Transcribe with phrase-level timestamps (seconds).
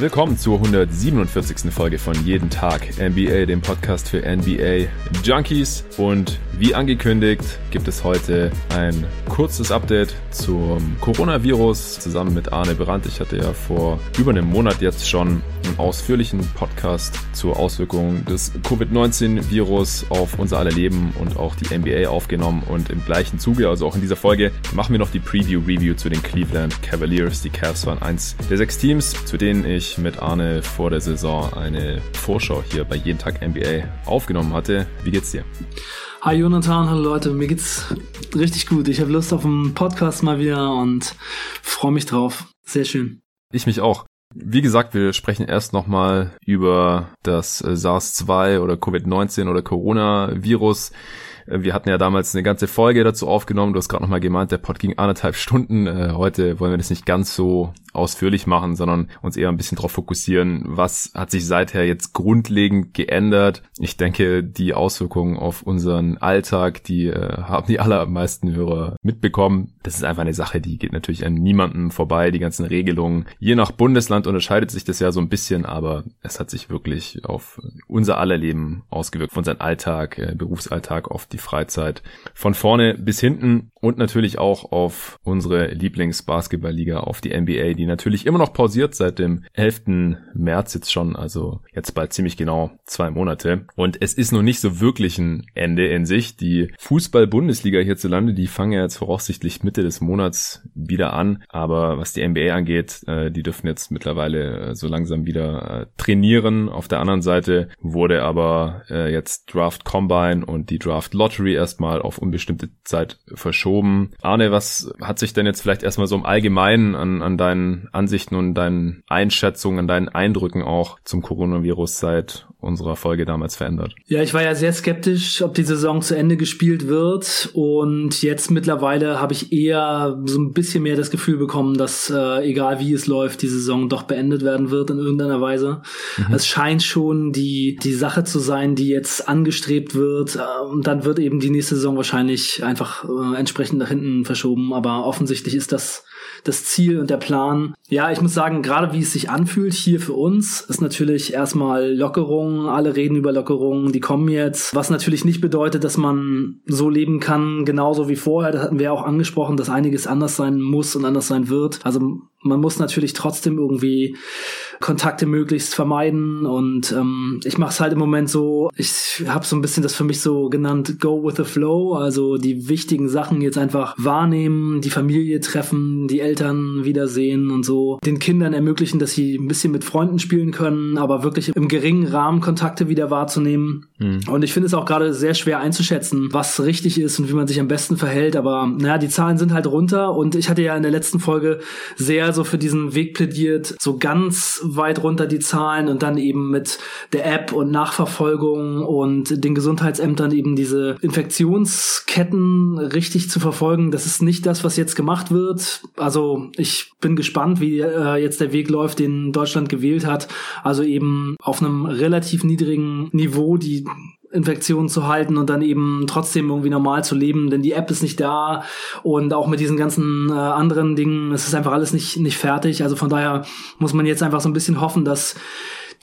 [0.00, 1.72] Willkommen zur 147.
[1.72, 4.86] Folge von Jeden Tag NBA, dem Podcast für NBA
[5.24, 5.84] Junkies.
[5.96, 7.42] Und wie angekündigt
[7.72, 13.06] gibt es heute ein kurzes Update zum Coronavirus zusammen mit Arne Brandt.
[13.06, 18.52] Ich hatte ja vor über einem Monat jetzt schon einen ausführlichen Podcast zur Auswirkung des
[18.62, 22.62] Covid-19-Virus auf unser aller Leben und auch die NBA aufgenommen.
[22.68, 26.08] Und im gleichen Zuge, also auch in dieser Folge, machen wir noch die Preview-Review zu
[26.08, 27.42] den Cleveland Cavaliers.
[27.42, 31.52] Die Cavs waren eins der sechs Teams, zu denen ich mit Arne vor der Saison
[31.52, 34.86] eine Vorschau hier bei Jeden Tag NBA aufgenommen hatte.
[35.04, 35.44] Wie geht's dir?
[36.22, 37.94] Hi Jonathan, hallo Leute, mir geht's
[38.34, 38.88] richtig gut.
[38.88, 41.14] Ich habe Lust auf einen Podcast mal wieder und
[41.62, 42.46] freue mich drauf.
[42.66, 43.20] Sehr schön.
[43.52, 44.04] Ich mich auch.
[44.40, 50.92] Wie gesagt, wir sprechen erst nochmal über das äh, SARS-2 oder Covid-19 oder Coronavirus.
[51.46, 53.72] Äh, wir hatten ja damals eine ganze Folge dazu aufgenommen.
[53.72, 55.88] Du hast gerade nochmal gemeint, der Pod ging anderthalb Stunden.
[55.88, 59.76] Äh, heute wollen wir das nicht ganz so ausführlich machen, sondern uns eher ein bisschen
[59.76, 63.62] darauf fokussieren, was hat sich seither jetzt grundlegend geändert.
[63.78, 69.74] Ich denke, die Auswirkungen auf unseren Alltag, die äh, haben die allermeisten Hörer mitbekommen.
[69.82, 73.26] Das ist einfach eine Sache, die geht natürlich an niemandem vorbei, die ganzen Regelungen.
[73.38, 77.24] Je nach Bundesland unterscheidet sich das ja so ein bisschen, aber es hat sich wirklich
[77.24, 82.02] auf unser aller Leben ausgewirkt, von seinem Alltag, äh, Berufsalltag, auf die Freizeit,
[82.34, 88.26] von vorne bis hinten und natürlich auch auf unsere Lieblingsbasketballliga, auf die NBA, die natürlich
[88.26, 89.82] immer noch pausiert seit dem 11.
[90.34, 93.66] März jetzt schon, also jetzt bald ziemlich genau zwei Monate.
[93.76, 96.36] Und es ist noch nicht so wirklich ein Ende in sich.
[96.36, 101.44] Die Fußball-Bundesliga hierzulande, die fangen ja jetzt voraussichtlich Mitte des Monats wieder an.
[101.48, 105.86] Aber was die NBA angeht, äh, die dürfen jetzt mittlerweile äh, so langsam wieder äh,
[105.96, 106.68] trainieren.
[106.68, 112.18] Auf der anderen Seite wurde aber jetzt Draft Combine und die Draft Lottery erstmal auf
[112.18, 113.67] unbestimmte Zeit verschoben.
[114.22, 118.34] Arne, was hat sich denn jetzt vielleicht erstmal so im Allgemeinen an, an deinen Ansichten
[118.34, 123.94] und deinen Einschätzungen, deinen Eindrücken auch zum Coronavirus seit unserer Folge damals verändert?
[124.06, 128.50] Ja, ich war ja sehr skeptisch, ob die Saison zu Ende gespielt wird und jetzt
[128.50, 132.92] mittlerweile habe ich eher so ein bisschen mehr das Gefühl bekommen, dass äh, egal wie
[132.92, 135.82] es läuft, die Saison doch beendet werden wird in irgendeiner Weise.
[136.16, 136.34] Mhm.
[136.34, 141.04] Es scheint schon die die Sache zu sein, die jetzt angestrebt wird äh, und dann
[141.04, 145.70] wird eben die nächste Saison wahrscheinlich einfach äh, entsprechend nach hinten verschoben, aber offensichtlich ist
[145.70, 146.04] das
[146.44, 147.74] das Ziel und der Plan.
[147.88, 151.94] Ja, ich muss sagen, gerade wie es sich anfühlt hier für uns, ist natürlich erstmal
[151.94, 152.68] Lockerung.
[152.68, 154.74] Alle reden über Lockerungen, die kommen jetzt.
[154.74, 158.52] Was natürlich nicht bedeutet, dass man so leben kann, genauso wie vorher.
[158.52, 161.80] Das hatten wir auch angesprochen, dass einiges anders sein muss und anders sein wird.
[161.84, 162.00] Also
[162.42, 164.16] man muss natürlich trotzdem irgendwie
[164.80, 169.56] Kontakte möglichst vermeiden und ähm, ich mache es halt im Moment so, ich habe so
[169.56, 173.40] ein bisschen das für mich so genannt Go with the Flow, also die wichtigen Sachen
[173.40, 179.12] jetzt einfach wahrnehmen, die Familie treffen, die Eltern wiedersehen und so, den Kindern ermöglichen, dass
[179.12, 183.87] sie ein bisschen mit Freunden spielen können, aber wirklich im geringen Rahmen Kontakte wieder wahrzunehmen.
[183.98, 184.20] Mhm.
[184.28, 187.46] Und ich finde es auch gerade sehr schwer einzuschätzen, was richtig ist und wie man
[187.46, 190.76] sich am besten verhält, aber naja, die Zahlen sind halt runter und ich hatte ja
[190.76, 191.60] in der letzten Folge
[191.96, 196.50] sehr so für diesen Weg plädiert, so ganz weit runter die Zahlen und dann eben
[196.50, 196.78] mit
[197.12, 203.90] der App und Nachverfolgung und den Gesundheitsämtern eben diese Infektionsketten richtig zu verfolgen.
[203.90, 205.82] Das ist nicht das, was jetzt gemacht wird.
[205.96, 210.28] Also ich bin gespannt, wie äh, jetzt der Weg läuft, den Deutschland gewählt hat.
[210.62, 213.87] Also eben auf einem relativ niedrigen Niveau die
[214.30, 218.02] Infektionen zu halten und dann eben trotzdem irgendwie normal zu leben, denn die App ist
[218.02, 218.64] nicht da
[219.02, 222.82] und auch mit diesen ganzen äh, anderen Dingen, es ist einfach alles nicht, nicht fertig.
[222.82, 223.44] Also von daher
[223.78, 225.34] muss man jetzt einfach so ein bisschen hoffen, dass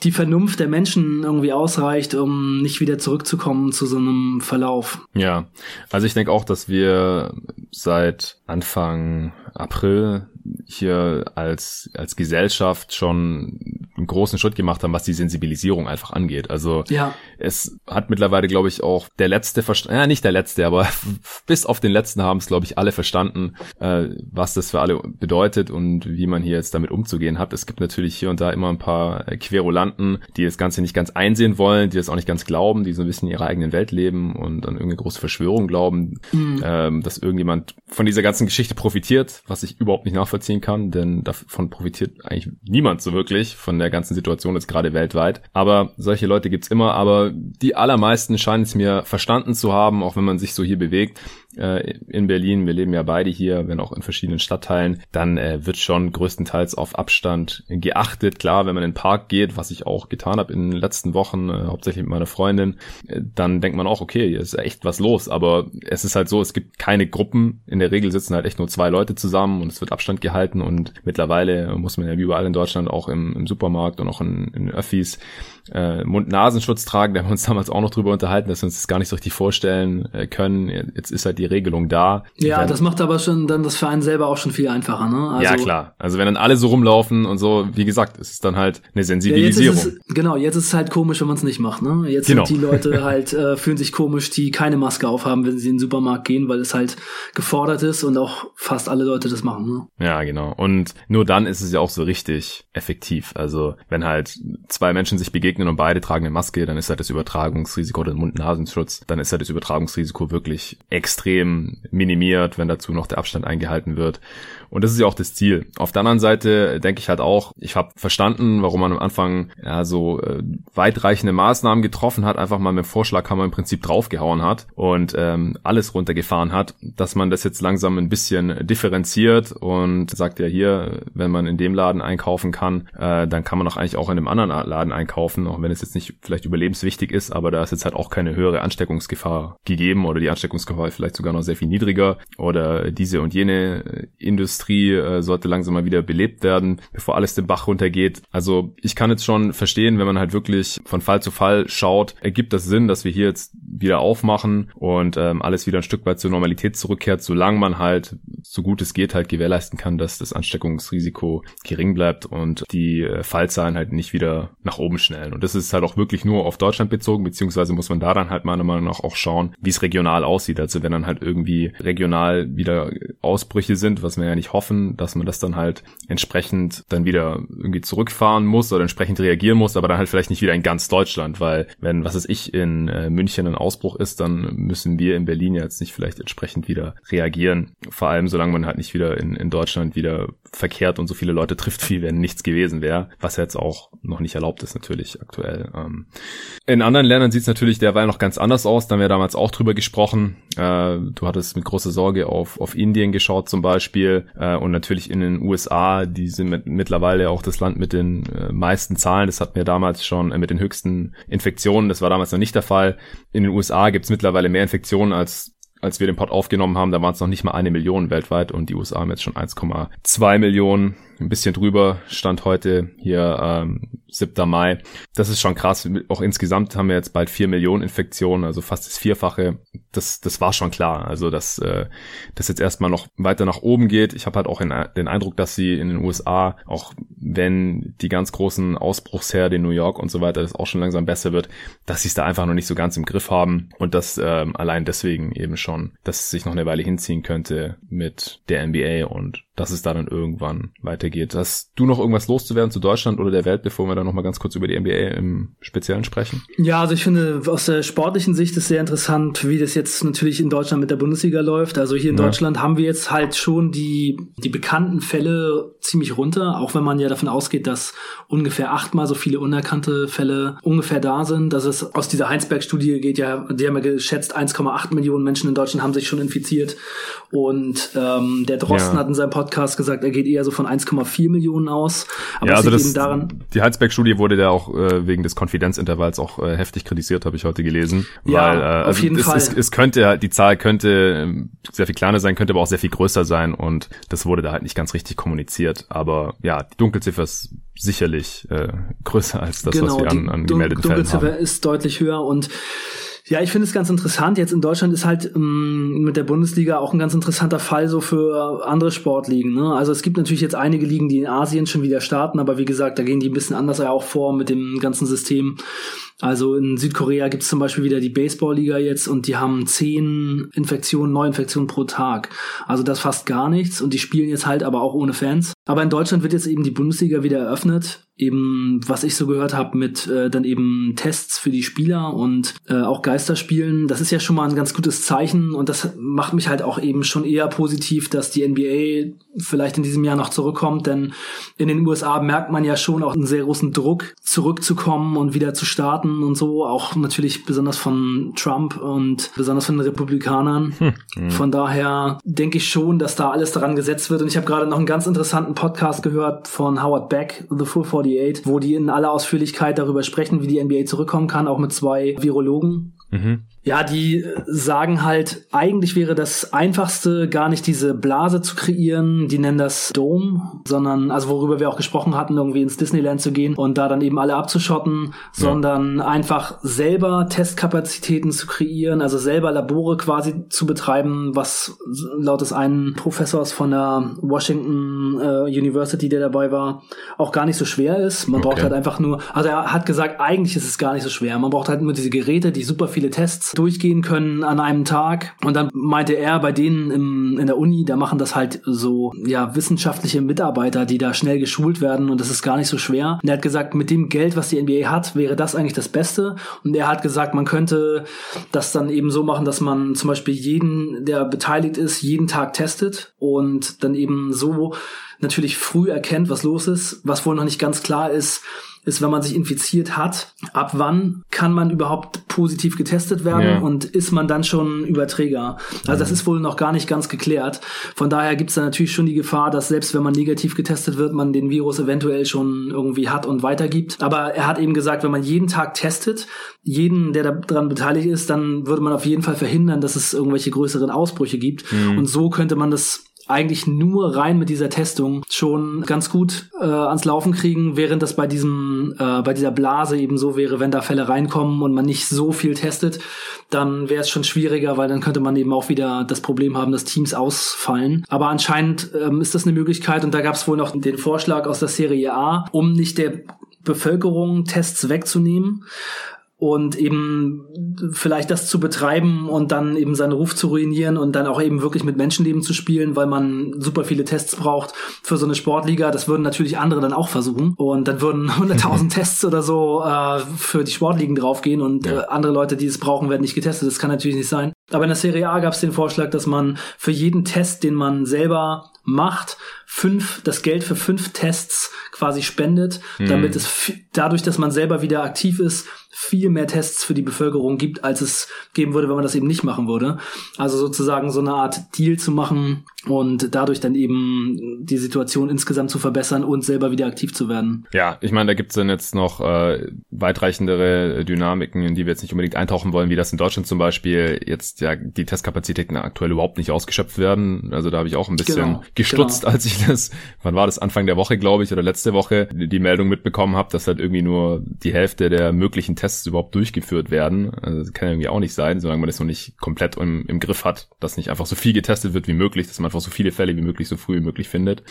[0.02, 5.06] die Vernunft der Menschen irgendwie ausreicht, um nicht wieder zurückzukommen zu so einem Verlauf.
[5.14, 5.46] Ja,
[5.90, 7.34] also ich denke auch, dass wir
[7.70, 10.28] seit Anfang April
[10.66, 16.50] hier als, als Gesellschaft schon einen großen Schritt gemacht haben, was die Sensibilisierung einfach angeht.
[16.50, 17.14] Also ja.
[17.38, 20.88] es hat mittlerweile, glaube ich, auch der letzte verstanden, ja nicht der letzte, aber
[21.46, 25.00] bis auf den letzten haben es, glaube ich, alle verstanden, äh, was das für alle
[25.04, 27.52] bedeutet und wie man hier jetzt damit umzugehen hat.
[27.52, 31.10] Es gibt natürlich hier und da immer ein paar Querulanten, die das Ganze nicht ganz
[31.10, 33.72] einsehen wollen, die das auch nicht ganz glauben, die so ein bisschen in ihrer eigenen
[33.72, 36.62] Welt leben und an irgendeine große Verschwörung glauben, mhm.
[36.64, 41.24] ähm, dass irgendjemand von dieser ganzen Geschichte profitiert, was ich überhaupt nicht nachvollziehen kann, denn
[41.24, 45.42] davon profitiert eigentlich niemand so wirklich von der der ganzen Situation jetzt gerade weltweit.
[45.52, 50.16] Aber solche Leute gibt's immer, aber die allermeisten scheinen es mir verstanden zu haben, auch
[50.16, 51.20] wenn man sich so hier bewegt.
[51.56, 55.64] Äh, in Berlin, wir leben ja beide hier, wenn auch in verschiedenen Stadtteilen, dann äh,
[55.66, 58.38] wird schon größtenteils auf Abstand geachtet.
[58.38, 61.14] Klar, wenn man in den Park geht, was ich auch getan habe in den letzten
[61.14, 62.76] Wochen, äh, hauptsächlich mit meiner Freundin,
[63.08, 65.28] äh, dann denkt man auch, okay, hier ist echt was los.
[65.28, 67.62] Aber es ist halt so, es gibt keine Gruppen.
[67.66, 70.60] In der Regel sitzen halt echt nur zwei Leute zusammen und es wird Abstand gehalten
[70.60, 74.20] und mittlerweile muss man ja wie überall in Deutschland auch im, im Supermarkt und auch
[74.20, 75.18] in, in Öffis
[75.72, 77.14] äh, Mund-Nasenschutz tragen.
[77.14, 79.08] Da haben wir uns damals auch noch drüber unterhalten, dass wir uns das gar nicht
[79.08, 80.68] so richtig vorstellen äh, können.
[80.94, 82.24] Jetzt ist halt die Regelung da.
[82.36, 85.30] Ja, dann, das macht aber schon dann das Verein selber auch schon viel einfacher, ne?
[85.30, 85.94] Also, ja, klar.
[85.98, 89.04] Also wenn dann alle so rumlaufen und so, wie gesagt, ist es dann halt eine
[89.04, 89.76] Sensibilisierung.
[89.76, 92.08] Ja, jetzt es, genau, jetzt ist es halt komisch, wenn man es nicht macht, ne?
[92.08, 92.44] Jetzt genau.
[92.44, 95.74] sind die Leute halt, äh, fühlen sich komisch, die keine Maske aufhaben, wenn sie in
[95.74, 96.96] den Supermarkt gehen, weil es halt
[97.34, 99.86] gefordert ist und auch fast alle Leute das machen, ne?
[99.98, 100.52] Ja, genau.
[100.56, 103.32] Und nur dann ist es ja auch so richtig effektiv.
[103.34, 107.00] Also wenn halt zwei Menschen sich begegnen und beide tragen eine Maske, dann ist halt
[107.00, 113.06] das Übertragungsrisiko oder Mund-Nasenschutz, dann ist halt das Übertragungsrisiko wirklich extrem minimiert, wenn dazu noch
[113.06, 114.20] der Abstand eingehalten wird.
[114.70, 115.66] Und das ist ja auch das Ziel.
[115.76, 119.50] Auf der anderen Seite denke ich halt auch, ich habe verstanden, warum man am Anfang
[119.62, 120.42] ja so äh,
[120.74, 125.56] weitreichende Maßnahmen getroffen hat, einfach mal mit dem Vorschlaghammer im Prinzip draufgehauen hat und ähm,
[125.62, 131.02] alles runtergefahren hat, dass man das jetzt langsam ein bisschen differenziert und sagt ja hier,
[131.14, 134.18] wenn man in dem Laden einkaufen kann, äh, dann kann man auch eigentlich auch in
[134.18, 137.70] einem anderen Laden einkaufen, auch wenn es jetzt nicht vielleicht überlebenswichtig ist, aber da ist
[137.70, 141.68] jetzt halt auch keine höhere Ansteckungsgefahr gegeben oder die Ansteckungsgefahr vielleicht sogar noch sehr viel
[141.68, 147.16] niedriger oder diese und jene Industrie Industrie äh, sollte langsam mal wieder belebt werden, bevor
[147.16, 148.22] alles den Bach runtergeht.
[148.30, 152.14] Also ich kann jetzt schon verstehen, wenn man halt wirklich von Fall zu Fall schaut,
[152.20, 156.06] ergibt das Sinn, dass wir hier jetzt wieder aufmachen und ähm, alles wieder ein Stück
[156.06, 160.18] weit zur Normalität zurückkehrt, solange man halt so gut es geht halt gewährleisten kann, dass
[160.18, 165.34] das Ansteckungsrisiko gering bleibt und die äh, Fallzahlen halt nicht wieder nach oben schnellen.
[165.34, 168.30] Und das ist halt auch wirklich nur auf Deutschland bezogen, beziehungsweise muss man da dann
[168.30, 170.60] halt meiner Meinung nach auch schauen, wie es regional aussieht.
[170.60, 174.96] Also wenn dann halt irgendwie regional wieder Ausbrüche sind, was man ja nicht nicht hoffen,
[174.96, 179.76] dass man das dann halt entsprechend dann wieder irgendwie zurückfahren muss oder entsprechend reagieren muss,
[179.76, 182.88] aber dann halt vielleicht nicht wieder in ganz Deutschland, weil wenn, was ist ich, in
[182.88, 186.94] äh, München ein Ausbruch ist, dann müssen wir in Berlin jetzt nicht vielleicht entsprechend wieder
[187.10, 187.72] reagieren.
[187.90, 191.32] Vor allem, solange man halt nicht wieder in, in Deutschland wieder verkehrt und so viele
[191.32, 195.20] Leute trifft, wie wenn nichts gewesen wäre, was jetzt auch noch nicht erlaubt ist natürlich
[195.20, 195.70] aktuell.
[195.74, 196.06] Ähm.
[196.66, 199.34] In anderen Ländern sieht es natürlich derweil noch ganz anders aus, da haben wir damals
[199.34, 200.36] auch drüber gesprochen.
[200.56, 205.10] Äh, du hattest mit großer Sorge auf, auf Indien geschaut zum Beispiel äh, und natürlich
[205.10, 209.26] in den USA, die sind mit, mittlerweile auch das Land mit den äh, meisten Zahlen,
[209.26, 212.54] das hatten wir damals schon äh, mit den höchsten Infektionen, das war damals noch nicht
[212.54, 212.96] der Fall.
[213.32, 215.52] In den USA gibt es mittlerweile mehr Infektionen als
[215.82, 218.50] als wir den Pod aufgenommen haben, da waren es noch nicht mal eine Million weltweit.
[218.50, 223.88] Und die USA haben jetzt schon 1,2 Millionen ein bisschen drüber, stand heute hier ähm,
[224.08, 224.48] 7.
[224.48, 224.78] Mai.
[225.14, 225.88] Das ist schon krass.
[226.08, 229.58] Auch insgesamt haben wir jetzt bald vier Millionen Infektionen, also fast das Vierfache.
[229.92, 231.06] Das, das war schon klar.
[231.06, 231.86] Also dass äh,
[232.34, 234.14] das jetzt erstmal noch weiter nach oben geht.
[234.14, 238.08] Ich habe halt auch in, den Eindruck, dass sie in den USA, auch wenn die
[238.08, 241.48] ganz großen Ausbruchsherde in New York und so weiter, das auch schon langsam besser wird,
[241.84, 244.56] dass sie es da einfach noch nicht so ganz im Griff haben und dass ähm,
[244.56, 249.06] allein deswegen eben schon, dass es sich noch eine Weile hinziehen könnte mit der NBA
[249.06, 251.34] und dass es da dann irgendwann weitergeht.
[251.34, 254.38] Hast du noch irgendwas loszuwerden zu Deutschland oder der Welt, bevor wir dann nochmal ganz
[254.38, 256.42] kurz über die NBA im Speziellen sprechen?
[256.58, 260.40] Ja, also ich finde aus der sportlichen Sicht ist sehr interessant, wie das jetzt natürlich
[260.40, 261.78] in Deutschland mit der Bundesliga läuft.
[261.78, 262.24] Also hier in ja.
[262.24, 266.98] Deutschland haben wir jetzt halt schon die, die bekannten Fälle ziemlich runter, auch wenn man
[266.98, 267.94] ja davon ausgeht, dass
[268.28, 271.52] ungefähr achtmal so viele unerkannte Fälle ungefähr da sind.
[271.52, 275.54] Das ist aus dieser Heinsberg-Studie geht ja, die haben ja geschätzt, 1,8 Millionen Menschen in
[275.54, 276.76] Deutschland haben sich schon infiziert.
[277.32, 279.00] Und ähm, der Drosten ja.
[279.00, 282.06] hat in seinem Podcast Podcast gesagt, er geht eher so von 1,4 Millionen aus.
[282.40, 286.40] Aber ja, also das, daran die Heinsberg-Studie wurde ja auch äh, wegen des Konfidenzintervalls auch
[286.40, 288.06] äh, heftig kritisiert, habe ich heute gelesen.
[288.24, 289.36] Ja, weil, äh, auf also jeden es, Fall.
[289.36, 292.78] Es, es könnte, die Zahl könnte äh, sehr viel kleiner sein, könnte aber auch sehr
[292.78, 295.86] viel größer sein und das wurde da halt nicht ganz richtig kommuniziert.
[295.88, 298.68] Aber ja, die Dunkelziffer ist sicherlich äh,
[299.04, 301.04] größer als das, genau, was wir an, an gemeldeten Fällen haben.
[301.04, 302.48] Die Dunkelziffer ist deutlich höher und
[303.28, 304.38] ja, ich finde es ganz interessant.
[304.38, 308.00] Jetzt in Deutschland ist halt ähm, mit der Bundesliga auch ein ganz interessanter Fall so
[308.00, 309.52] für andere Sportligen.
[309.52, 309.74] Ne?
[309.74, 312.64] Also es gibt natürlich jetzt einige Ligen, die in Asien schon wieder starten, aber wie
[312.64, 315.56] gesagt, da gehen die ein bisschen anders auch vor mit dem ganzen System.
[316.20, 320.48] Also in Südkorea gibt es zum Beispiel wieder die Baseballliga jetzt und die haben zehn
[320.54, 322.30] Infektionen, Neuinfektionen pro Tag.
[322.66, 325.52] Also das fast gar nichts und die spielen jetzt halt aber auch ohne Fans.
[325.66, 328.06] Aber in Deutschland wird jetzt eben die Bundesliga wieder eröffnet.
[328.16, 332.54] Eben, was ich so gehört habe, mit äh, dann eben Tests für die Spieler und
[332.66, 333.88] äh, auch Geisterspielen.
[333.88, 336.80] Das ist ja schon mal ein ganz gutes Zeichen und das macht mich halt auch
[336.80, 341.12] eben schon eher positiv, dass die NBA vielleicht in diesem Jahr noch zurückkommt, denn
[341.58, 345.54] in den USA merkt man ja schon auch einen sehr großen Druck, zurückzukommen und wieder
[345.54, 350.74] zu starten und so, auch natürlich besonders von Trump und besonders von den Republikanern.
[350.78, 351.30] Hm.
[351.30, 354.66] Von daher denke ich schon, dass da alles daran gesetzt wird und ich habe gerade
[354.66, 358.90] noch einen ganz interessanten Podcast gehört von Howard Beck, The Full 48, wo die in
[358.90, 362.94] aller Ausführlichkeit darüber sprechen, wie die NBA zurückkommen kann, auch mit zwei Virologen.
[363.10, 363.44] Mhm.
[363.66, 369.40] Ja, die sagen halt, eigentlich wäre das einfachste gar nicht diese Blase zu kreieren, die
[369.40, 373.56] nennen das Dome, sondern, also worüber wir auch gesprochen hatten, irgendwie ins Disneyland zu gehen
[373.56, 375.12] und da dann eben alle abzuschotten, ja.
[375.32, 381.76] sondern einfach selber Testkapazitäten zu kreieren, also selber Labore quasi zu betreiben, was
[382.16, 386.84] laut des einen Professors von der Washington äh, University, der dabei war,
[387.18, 388.28] auch gar nicht so schwer ist.
[388.28, 388.48] Man okay.
[388.48, 391.36] braucht halt einfach nur, also er hat gesagt, eigentlich ist es gar nicht so schwer.
[391.40, 395.34] Man braucht halt nur diese Geräte, die super viele Tests durchgehen können an einem Tag.
[395.44, 399.12] Und dann meinte er, bei denen im, in der Uni, da machen das halt so,
[399.24, 403.18] ja, wissenschaftliche Mitarbeiter, die da schnell geschult werden und das ist gar nicht so schwer.
[403.22, 405.88] Und er hat gesagt, mit dem Geld, was die NBA hat, wäre das eigentlich das
[405.88, 406.36] Beste.
[406.64, 408.04] Und er hat gesagt, man könnte
[408.52, 412.52] das dann eben so machen, dass man zum Beispiel jeden, der beteiligt ist, jeden Tag
[412.52, 414.74] testet und dann eben so
[415.20, 417.00] natürlich früh erkennt, was los ist.
[417.04, 418.42] Was wohl noch nicht ganz klar ist,
[418.86, 423.58] ist, wenn man sich infiziert hat, ab wann kann man überhaupt positiv getestet werden ja.
[423.58, 425.58] und ist man dann schon Überträger?
[425.88, 427.60] Also das ist wohl noch gar nicht ganz geklärt.
[427.96, 430.98] Von daher gibt es da natürlich schon die Gefahr, dass selbst wenn man negativ getestet
[430.98, 434.00] wird, man den Virus eventuell schon irgendwie hat und weitergibt.
[434.00, 436.28] Aber er hat eben gesagt, wenn man jeden Tag testet,
[436.62, 440.50] jeden, der daran beteiligt ist, dann würde man auf jeden Fall verhindern, dass es irgendwelche
[440.50, 441.72] größeren Ausbrüche gibt.
[441.72, 441.98] Mhm.
[441.98, 446.64] Und so könnte man das eigentlich nur rein mit dieser Testung schon ganz gut äh,
[446.64, 450.70] ans Laufen kriegen, während das bei diesem äh, bei dieser Blase eben so wäre, wenn
[450.70, 452.98] da Fälle reinkommen und man nicht so viel testet,
[453.50, 456.72] dann wäre es schon schwieriger, weil dann könnte man eben auch wieder das Problem haben,
[456.72, 458.04] dass Teams ausfallen.
[458.08, 461.46] Aber anscheinend ähm, ist das eine Möglichkeit und da gab es wohl noch den Vorschlag
[461.46, 463.20] aus der Serie A, um nicht der
[463.64, 465.64] Bevölkerung Tests wegzunehmen,
[466.38, 467.46] und eben
[467.92, 471.62] vielleicht das zu betreiben und dann eben seinen Ruf zu ruinieren und dann auch eben
[471.62, 475.90] wirklich mit Menschenleben zu spielen, weil man super viele Tests braucht für so eine Sportliga.
[475.90, 480.20] Das würden natürlich andere dann auch versuchen und dann würden 100.000 Tests oder so äh,
[480.36, 482.02] für die Sportligen draufgehen und ja.
[482.02, 483.68] äh, andere Leute, die es brauchen, werden nicht getestet.
[483.68, 484.52] Das kann natürlich nicht sein.
[484.70, 487.74] Aber in der Serie A gab es den Vorschlag, dass man für jeden Test, den
[487.74, 493.06] man selber macht, fünf, das Geld für fünf Tests quasi spendet, mhm.
[493.06, 495.66] damit es dadurch, dass man selber wieder aktiv ist,
[495.98, 499.26] viel mehr Tests für die Bevölkerung gibt, als es geben würde, wenn man das eben
[499.26, 499.96] nicht machen würde.
[500.36, 505.70] Also sozusagen so eine Art Deal zu machen und dadurch dann eben die Situation insgesamt
[505.70, 507.66] zu verbessern und selber wieder aktiv zu werden.
[507.72, 512.02] Ja, ich meine, da gibt's dann jetzt noch äh, weitreichendere Dynamiken, in die wir jetzt
[512.02, 516.12] nicht unbedingt eintauchen wollen, wie das in Deutschland zum Beispiel jetzt ja die Testkapazitäten aktuell
[516.12, 517.52] überhaupt nicht ausgeschöpft werden.
[517.52, 519.32] Also da habe ich auch ein bisschen genau, gestutzt, genau.
[519.32, 519.90] als ich das,
[520.22, 523.50] wann war das, Anfang der Woche, glaube ich, oder letzte Woche, die Meldung mitbekommen habe,
[523.52, 527.34] dass halt irgendwie nur die Hälfte der möglichen Tests überhaupt durchgeführt werden.
[527.34, 530.20] Also das kann irgendwie auch nicht sein, solange man das noch nicht komplett im, im
[530.20, 532.94] Griff hat, dass nicht einfach so viel getestet wird wie möglich, dass man einfach so
[532.94, 534.62] viele Fälle wie möglich so früh wie möglich findet.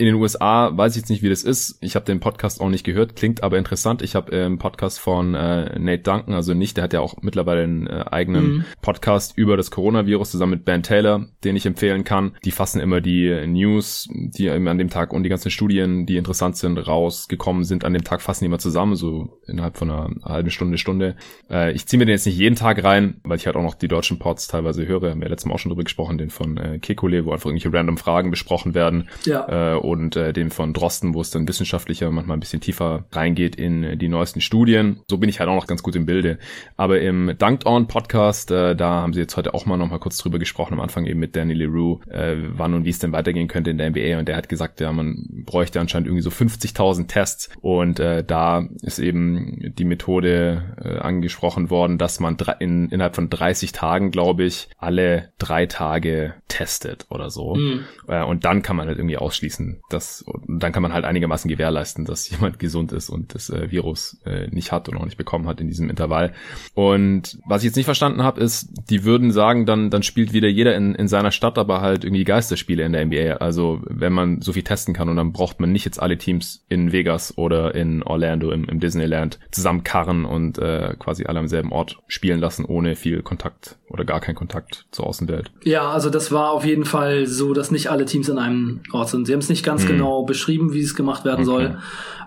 [0.00, 1.76] In den USA weiß ich jetzt nicht, wie das ist.
[1.82, 4.00] Ich habe den Podcast auch nicht gehört, klingt aber interessant.
[4.00, 7.64] Ich habe im Podcast von äh, Nate Duncan, also nicht, der hat ja auch mittlerweile
[7.64, 8.64] einen äh, eigenen mhm.
[8.80, 12.34] Podcast über das Coronavirus zusammen mit Ben Taylor, den ich empfehlen kann.
[12.46, 16.16] Die fassen immer die News, die eben an dem Tag und die ganzen Studien, die
[16.16, 20.08] interessant sind, rausgekommen sind, an dem Tag fassen die immer zusammen, so innerhalb von einer
[20.24, 21.16] halben Stunde, Stunde.
[21.50, 23.74] Äh, ich ziehe mir den jetzt nicht jeden Tag rein, weil ich halt auch noch
[23.74, 25.10] die deutschen Pods teilweise höre.
[25.10, 27.76] Haben wir letztes Mal auch schon drüber gesprochen, den von äh, Kekule, wo einfach irgendwelche
[27.76, 29.10] random Fragen besprochen werden.
[29.26, 29.74] Ja.
[29.74, 33.56] Äh, und äh, den von Drosten, wo es dann wissenschaftlicher, manchmal ein bisschen tiefer reingeht
[33.56, 35.00] in äh, die neuesten Studien.
[35.08, 36.38] So bin ich halt auch noch ganz gut im Bilde.
[36.76, 39.98] Aber im Dunked On Podcast, äh, da haben sie jetzt heute auch mal noch mal
[39.98, 43.12] kurz drüber gesprochen, am Anfang eben mit Danny LeRoux, äh, wann und wie es denn
[43.12, 44.18] weitergehen könnte in der NBA.
[44.18, 47.50] Und der hat gesagt, ja, man bräuchte anscheinend irgendwie so 50.000 Tests.
[47.60, 53.30] Und äh, da ist eben die Methode äh, angesprochen worden, dass man in, innerhalb von
[53.30, 57.54] 30 Tagen, glaube ich, alle drei Tage testet oder so.
[57.54, 57.84] Mhm.
[58.08, 61.48] Äh, und dann kann man halt irgendwie ausschließen, dass und dann kann man halt einigermaßen
[61.48, 65.16] gewährleisten, dass jemand gesund ist und das äh, Virus äh, nicht hat und auch nicht
[65.16, 66.32] bekommen hat in diesem Intervall.
[66.74, 70.48] Und was ich jetzt nicht verstanden habe, ist, die würden sagen, dann, dann spielt wieder
[70.48, 73.36] jeder in, in seiner Stadt, aber halt irgendwie Geisterspiele in der NBA.
[73.36, 76.64] Also wenn man so viel testen kann und dann braucht man nicht jetzt alle Teams
[76.68, 81.72] in Vegas oder in Orlando im, im Disneyland zusammenkarren und äh, quasi alle am selben
[81.72, 85.50] Ort spielen lassen, ohne viel Kontakt oder gar kein Kontakt zur Außenwelt.
[85.64, 89.10] Ja, also das war auf jeden Fall so, dass nicht alle Teams in einem Ort
[89.10, 89.26] sind.
[89.26, 89.88] Sie haben es nicht ganz hm.
[89.88, 91.44] genau beschrieben, wie es gemacht werden okay.
[91.44, 91.78] soll,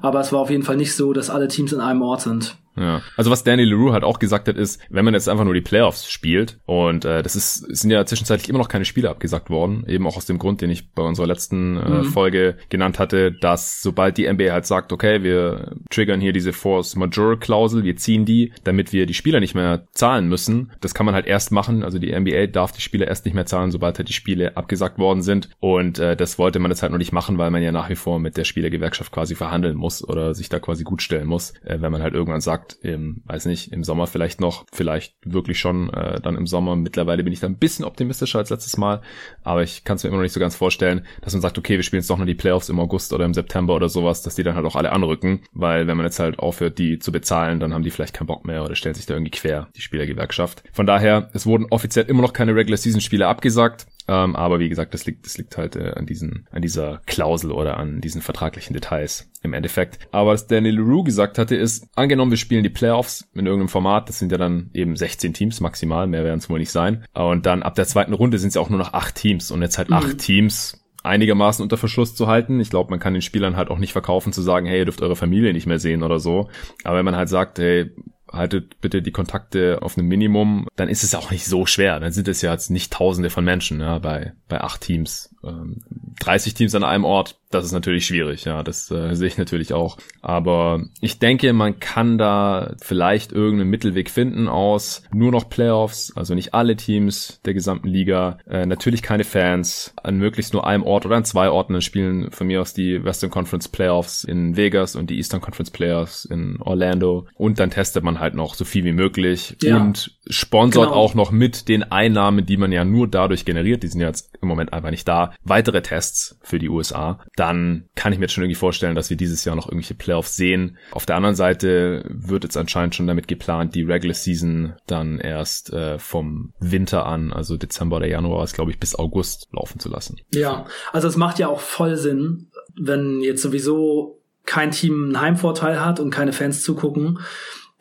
[0.01, 2.57] aber es war auf jeden Fall nicht so, dass alle Teams in einem Ort sind.
[2.75, 3.01] Ja.
[3.17, 5.61] Also was Danny LaRue halt auch gesagt hat, ist, wenn man jetzt einfach nur die
[5.61, 9.85] Playoffs spielt und äh, das ist, sind ja zwischenzeitlich immer noch keine Spiele abgesagt worden,
[9.87, 12.03] eben auch aus dem Grund, den ich bei unserer letzten äh, mhm.
[12.05, 16.95] Folge genannt hatte, dass sobald die NBA halt sagt, okay, wir triggern hier diese Force
[16.95, 20.71] Majeure Klausel, wir ziehen die, damit wir die Spieler nicht mehr zahlen müssen.
[20.81, 23.45] Das kann man halt erst machen, also die NBA darf die Spieler erst nicht mehr
[23.45, 26.91] zahlen, sobald halt die Spiele abgesagt worden sind und äh, das wollte man jetzt halt
[26.91, 30.07] noch nicht machen, weil man ja nach wie vor mit der Spielergewerkschaft quasi verhandeln muss
[30.07, 33.45] oder sich da quasi gut stellen muss, äh, wenn man halt irgendwann sagt, im, weiß
[33.45, 36.75] nicht, im Sommer vielleicht noch, vielleicht wirklich schon äh, dann im Sommer.
[36.75, 39.01] Mittlerweile bin ich da ein bisschen optimistischer als letztes Mal,
[39.43, 41.75] aber ich kann es mir immer noch nicht so ganz vorstellen, dass man sagt, okay,
[41.75, 44.35] wir spielen jetzt doch noch die Playoffs im August oder im September oder sowas, dass
[44.35, 47.59] die dann halt auch alle anrücken, weil wenn man jetzt halt aufhört, die zu bezahlen,
[47.59, 50.63] dann haben die vielleicht keinen Bock mehr oder stellen sich da irgendwie quer, die Spielergewerkschaft.
[50.71, 53.87] Von daher, es wurden offiziell immer noch keine Regular Season Spiele abgesagt.
[54.07, 57.51] Ähm, aber wie gesagt, das liegt, das liegt halt äh, an diesen, an dieser Klausel
[57.51, 59.99] oder an diesen vertraglichen Details im Endeffekt.
[60.11, 64.09] Aber was Daniel Leroux gesagt hatte, ist, angenommen, wir spielen die Playoffs in irgendeinem Format,
[64.09, 67.05] das sind ja dann eben 16 Teams maximal, mehr werden es wohl nicht sein.
[67.13, 69.61] Und dann ab der zweiten Runde sind es ja auch nur noch acht Teams und
[69.61, 69.95] jetzt halt mhm.
[69.95, 72.59] acht Teams einigermaßen unter Verschluss zu halten.
[72.59, 75.01] Ich glaube, man kann den Spielern halt auch nicht verkaufen zu sagen, hey, ihr dürft
[75.01, 76.49] eure Familie nicht mehr sehen oder so.
[76.83, 77.91] Aber wenn man halt sagt, hey,
[78.33, 81.99] haltet bitte die Kontakte auf einem Minimum, dann ist es auch nicht so schwer.
[81.99, 85.33] Dann sind es ja jetzt nicht tausende von Menschen ja, bei, bei acht Teams.
[85.43, 85.81] Ähm,
[86.19, 89.73] 30 Teams an einem Ort, das ist natürlich schwierig, ja, das äh, sehe ich natürlich
[89.73, 89.97] auch.
[90.21, 96.33] Aber ich denke, man kann da vielleicht irgendeinen Mittelweg finden aus nur noch Playoffs, also
[96.35, 101.05] nicht alle Teams der gesamten Liga, äh, natürlich keine Fans, an möglichst nur einem Ort
[101.05, 101.73] oder an zwei Orten.
[101.73, 105.71] Dann spielen von mir aus die Western Conference Playoffs in Vegas und die Eastern Conference
[105.71, 107.27] Playoffs in Orlando.
[107.35, 109.77] Und dann testet man halt noch so viel wie möglich ja.
[109.77, 110.99] und sponsort genau.
[110.99, 114.37] auch noch mit den Einnahmen, die man ja nur dadurch generiert, die sind ja jetzt
[114.41, 117.19] im Moment einfach nicht da, weitere Tests für die USA.
[117.43, 120.37] Dann kann ich mir jetzt schon irgendwie vorstellen, dass wir dieses Jahr noch irgendwelche Playoffs
[120.37, 120.77] sehen.
[120.91, 125.73] Auf der anderen Seite wird jetzt anscheinend schon damit geplant, die Regular Season dann erst
[125.73, 129.89] äh, vom Winter an, also Dezember oder Januar, ist glaube ich bis August laufen zu
[129.89, 130.21] lassen.
[130.33, 132.47] Ja, also es macht ja auch voll Sinn,
[132.79, 137.19] wenn jetzt sowieso kein Team einen Heimvorteil hat und keine Fans zugucken,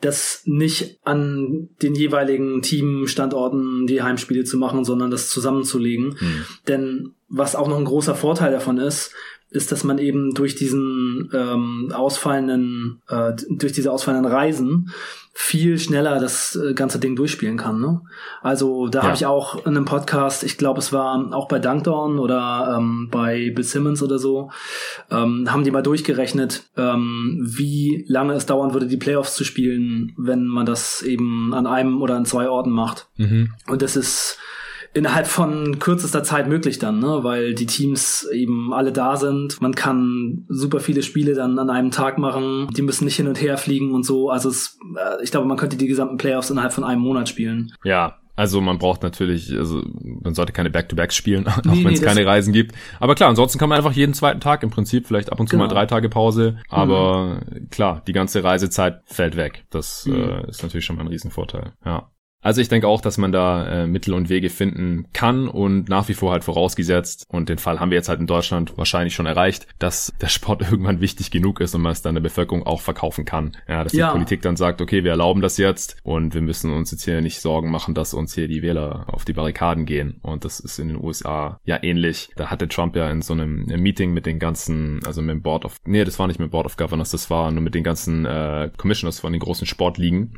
[0.01, 6.19] das nicht an den jeweiligen Teamstandorten die Heimspiele zu machen, sondern das zusammenzulegen.
[6.19, 6.45] Hm.
[6.67, 9.13] Denn was auch noch ein großer Vorteil davon ist,
[9.53, 14.91] ist, dass man eben durch diesen ähm, ausfallenden, äh, durch diese ausfallenden Reisen
[15.35, 17.81] viel schneller das äh, ganze Ding durchspielen kann.
[17.81, 18.01] Ne?
[18.41, 19.05] Also da ja.
[19.05, 23.09] habe ich auch in einem Podcast, ich glaube, es war auch bei Dunkdown oder ähm,
[23.09, 24.51] bei Bill Simmons oder so,
[25.09, 30.13] ähm, haben die mal durchgerechnet, ähm, wie lange es dauern würde, die Playoffs zu spielen,
[30.17, 33.07] wenn man das eben an einem oder an zwei Orten macht.
[33.17, 33.53] Mhm.
[33.67, 34.37] Und das ist
[34.93, 37.19] innerhalb von kürzester Zeit möglich dann, ne?
[37.23, 39.61] weil die Teams eben alle da sind.
[39.61, 42.67] Man kann super viele Spiele dann an einem Tag machen.
[42.75, 44.29] Die müssen nicht hin und her fliegen und so.
[44.29, 47.73] Also es, äh, ich glaube, man könnte die gesamten Playoffs innerhalb von einem Monat spielen.
[47.83, 52.01] Ja, also man braucht natürlich, also man sollte keine Back-to-Backs spielen, auch nee, wenn es
[52.01, 52.75] nee, keine Reisen gibt.
[52.99, 55.55] Aber klar, ansonsten kann man einfach jeden zweiten Tag im Prinzip, vielleicht ab und zu
[55.55, 55.67] genau.
[55.67, 56.57] mal drei Tage Pause.
[56.69, 57.69] Aber mhm.
[57.69, 59.65] klar, die ganze Reisezeit fällt weg.
[59.69, 60.15] Das mhm.
[60.15, 61.73] äh, ist natürlich schon mal ein Riesenvorteil.
[61.85, 62.09] Ja.
[62.43, 66.09] Also ich denke auch, dass man da äh, Mittel und Wege finden kann und nach
[66.09, 69.25] wie vor halt vorausgesetzt, und den Fall haben wir jetzt halt in Deutschland wahrscheinlich schon
[69.25, 72.81] erreicht, dass der Sport irgendwann wichtig genug ist und man es dann der Bevölkerung auch
[72.81, 73.55] verkaufen kann.
[73.67, 74.07] Ja, dass ja.
[74.07, 77.21] die Politik dann sagt, okay, wir erlauben das jetzt und wir müssen uns jetzt hier
[77.21, 80.19] nicht Sorgen machen, dass uns hier die Wähler auf die Barrikaden gehen.
[80.21, 82.29] Und das ist in den USA ja ähnlich.
[82.35, 85.63] Da hatte Trump ja in so einem Meeting mit den ganzen, also mit dem Board
[85.63, 87.83] of, nee, das war nicht mit dem Board of Governors, das war nur mit den
[87.83, 90.33] ganzen äh, Commissioners von den großen Sportligen.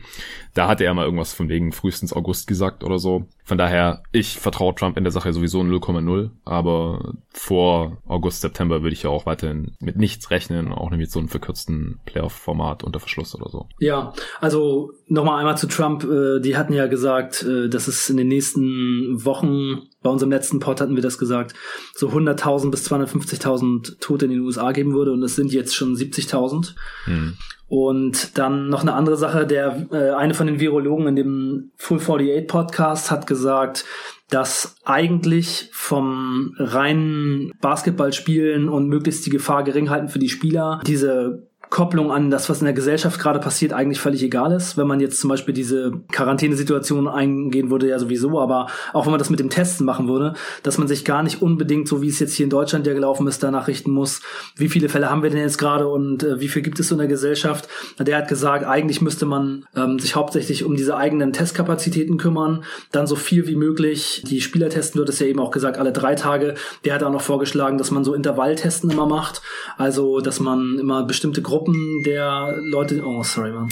[0.54, 3.26] Da hatte er mal irgendwas von wegen früh frühestens August gesagt oder so.
[3.44, 8.94] Von daher, ich vertraue Trump in der Sache sowieso 0,0, aber vor August, September würde
[8.94, 13.00] ich ja auch weiterhin mit nichts rechnen, auch nicht mit so einem verkürzten Playoff-Format unter
[13.00, 13.68] Verschluss oder so.
[13.80, 18.18] Ja, also nochmal einmal zu Trump, äh, die hatten ja gesagt, äh, dass es in
[18.18, 21.54] den nächsten Wochen, bei unserem letzten Pod hatten wir das gesagt,
[21.94, 25.96] so 100.000 bis 250.000 Tote in den USA geben würde und es sind jetzt schon
[25.96, 26.74] 70.000.
[27.06, 27.38] Hm.
[27.76, 31.98] Und dann noch eine andere Sache, der äh, eine von den Virologen in dem Full
[31.98, 33.84] 48 Podcast hat gesagt,
[34.30, 41.50] dass eigentlich vom reinen Basketballspielen und möglichst die Gefahr gering halten für die Spieler diese
[41.70, 44.78] Kopplung an das, was in der Gesellschaft gerade passiert, eigentlich völlig egal ist.
[44.78, 49.20] Wenn man jetzt zum Beispiel diese Quarantänesituation eingehen würde, ja sowieso, aber auch wenn man
[49.20, 52.20] das mit dem Testen machen würde, dass man sich gar nicht unbedingt, so wie es
[52.20, 54.22] jetzt hier in Deutschland ja gelaufen ist, danach richten muss,
[54.56, 56.98] wie viele Fälle haben wir denn jetzt gerade und äh, wie viel gibt es in
[56.98, 57.68] der Gesellschaft.
[58.00, 63.08] Der hat gesagt, eigentlich müsste man ähm, sich hauptsächlich um diese eigenen Testkapazitäten kümmern, dann
[63.08, 66.16] so viel wie möglich die Spieler testen wird, es ja eben auch gesagt, alle drei
[66.16, 66.56] Tage.
[66.84, 69.42] Der hat auch noch vorgeschlagen, dass man so Intervalltesten immer macht,
[69.78, 73.70] also dass man immer bestimmte Gruppen Gruppen der Leute, oh sorry, man.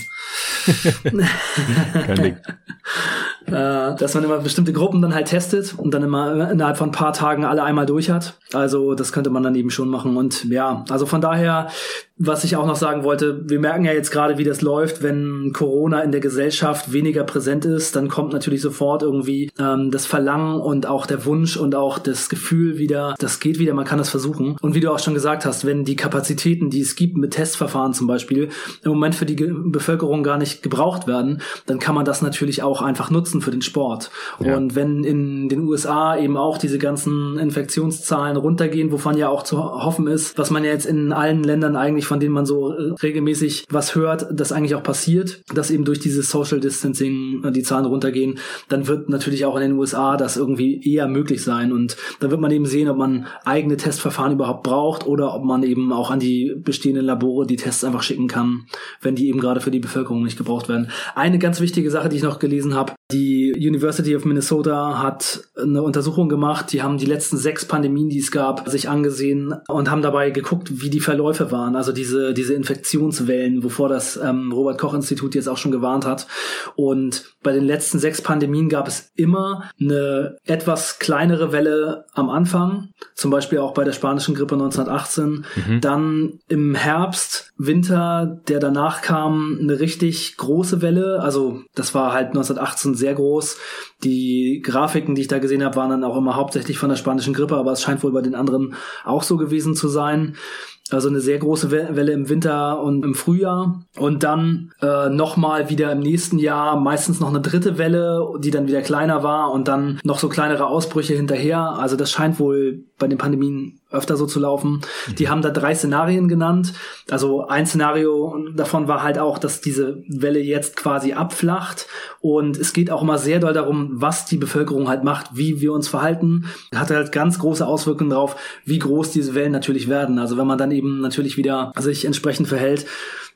[2.06, 2.38] Kein Ding.
[3.47, 3.51] äh,
[3.95, 7.13] dass man immer bestimmte Gruppen dann halt testet und dann immer innerhalb von ein paar
[7.13, 8.38] Tagen alle einmal durch hat.
[8.53, 10.17] Also das könnte man dann eben schon machen.
[10.17, 11.67] Und ja, also von daher
[12.17, 15.51] was ich auch noch sagen wollte, wir merken ja jetzt gerade, wie das läuft, wenn
[15.51, 20.62] Corona in der Gesellschaft weniger präsent ist, dann kommt natürlich sofort irgendwie ähm, das Verlangen
[20.62, 24.10] und auch der Wunsch und auch das Gefühl wieder, das geht wieder, man kann das
[24.10, 24.58] versuchen.
[24.62, 27.93] Und wie du auch schon gesagt hast, wenn die Kapazitäten, die es gibt mit Testverfahren
[27.93, 28.49] zum Beispiel,
[28.84, 32.62] im Moment für die Ge Bevölkerung gar nicht gebraucht werden, dann kann man das natürlich
[32.62, 34.12] auch einfach nutzen für den Sport.
[34.39, 34.56] Ja.
[34.56, 39.58] Und wenn in den USA eben auch diese ganzen Infektionszahlen runtergehen, wovon ja auch zu
[39.63, 42.93] hoffen ist, was man ja jetzt in allen Ländern eigentlich von denen man so äh,
[43.02, 47.63] regelmäßig was hört, das eigentlich auch passiert, dass eben durch dieses Social Distancing äh, die
[47.63, 51.98] Zahlen runtergehen, dann wird natürlich auch in den USA das irgendwie eher möglich sein und
[52.19, 55.91] dann wird man eben sehen, ob man eigene Testverfahren überhaupt braucht oder ob man eben
[55.91, 58.65] auch an die bestehenden Labore die Tests einfach schicken kann,
[59.02, 60.89] wenn die eben gerade für die Bevölkerung nicht gebraucht werden.
[61.15, 63.23] Eine ganz wichtige Sache, die ich noch gelesen habe, die
[63.56, 68.32] University of Minnesota hat eine Untersuchung gemacht, die haben die letzten sechs Pandemien, die es
[68.32, 71.76] gab, sich angesehen und haben dabei geguckt, wie die Verläufe waren.
[71.76, 76.28] Also diese, diese Infektionswellen, wovor das ähm, Robert Koch Institut jetzt auch schon gewarnt hat.
[76.76, 82.90] Und bei den letzten sechs Pandemien gab es immer eine etwas kleinere Welle am Anfang,
[83.16, 85.46] zum Beispiel auch bei der spanischen Grippe 1918.
[85.56, 85.82] Mhm.
[85.82, 91.20] Dann im Herbst, Winter, der danach kam, eine richtig große Welle.
[91.22, 93.58] Also das war halt 1918 sehr groß.
[94.04, 97.34] Die Grafiken, die ich da gesehen habe, waren dann auch immer hauptsächlich von der spanischen
[97.34, 100.36] Grippe, aber es scheint wohl bei den anderen auch so gewesen zu sein.
[100.91, 103.84] Also eine sehr große Welle im Winter und im Frühjahr.
[103.98, 108.67] Und dann äh, nochmal wieder im nächsten Jahr meistens noch eine dritte Welle, die dann
[108.67, 111.60] wieder kleiner war und dann noch so kleinere Ausbrüche hinterher.
[111.60, 114.82] Also das scheint wohl bei den Pandemien öfter so zu laufen.
[115.08, 115.15] Mhm.
[115.15, 116.74] Die haben da drei Szenarien genannt.
[117.10, 121.88] Also ein Szenario davon war halt auch, dass diese Welle jetzt quasi abflacht.
[122.19, 125.74] Und es geht auch immer sehr doll darum, was die Bevölkerung halt macht, wie wir
[125.74, 126.46] uns verhalten.
[126.76, 130.19] Hat halt ganz große Auswirkungen darauf, wie groß diese Wellen natürlich werden.
[130.19, 132.86] Also wenn man dann eben natürlich wieder sich entsprechend verhält,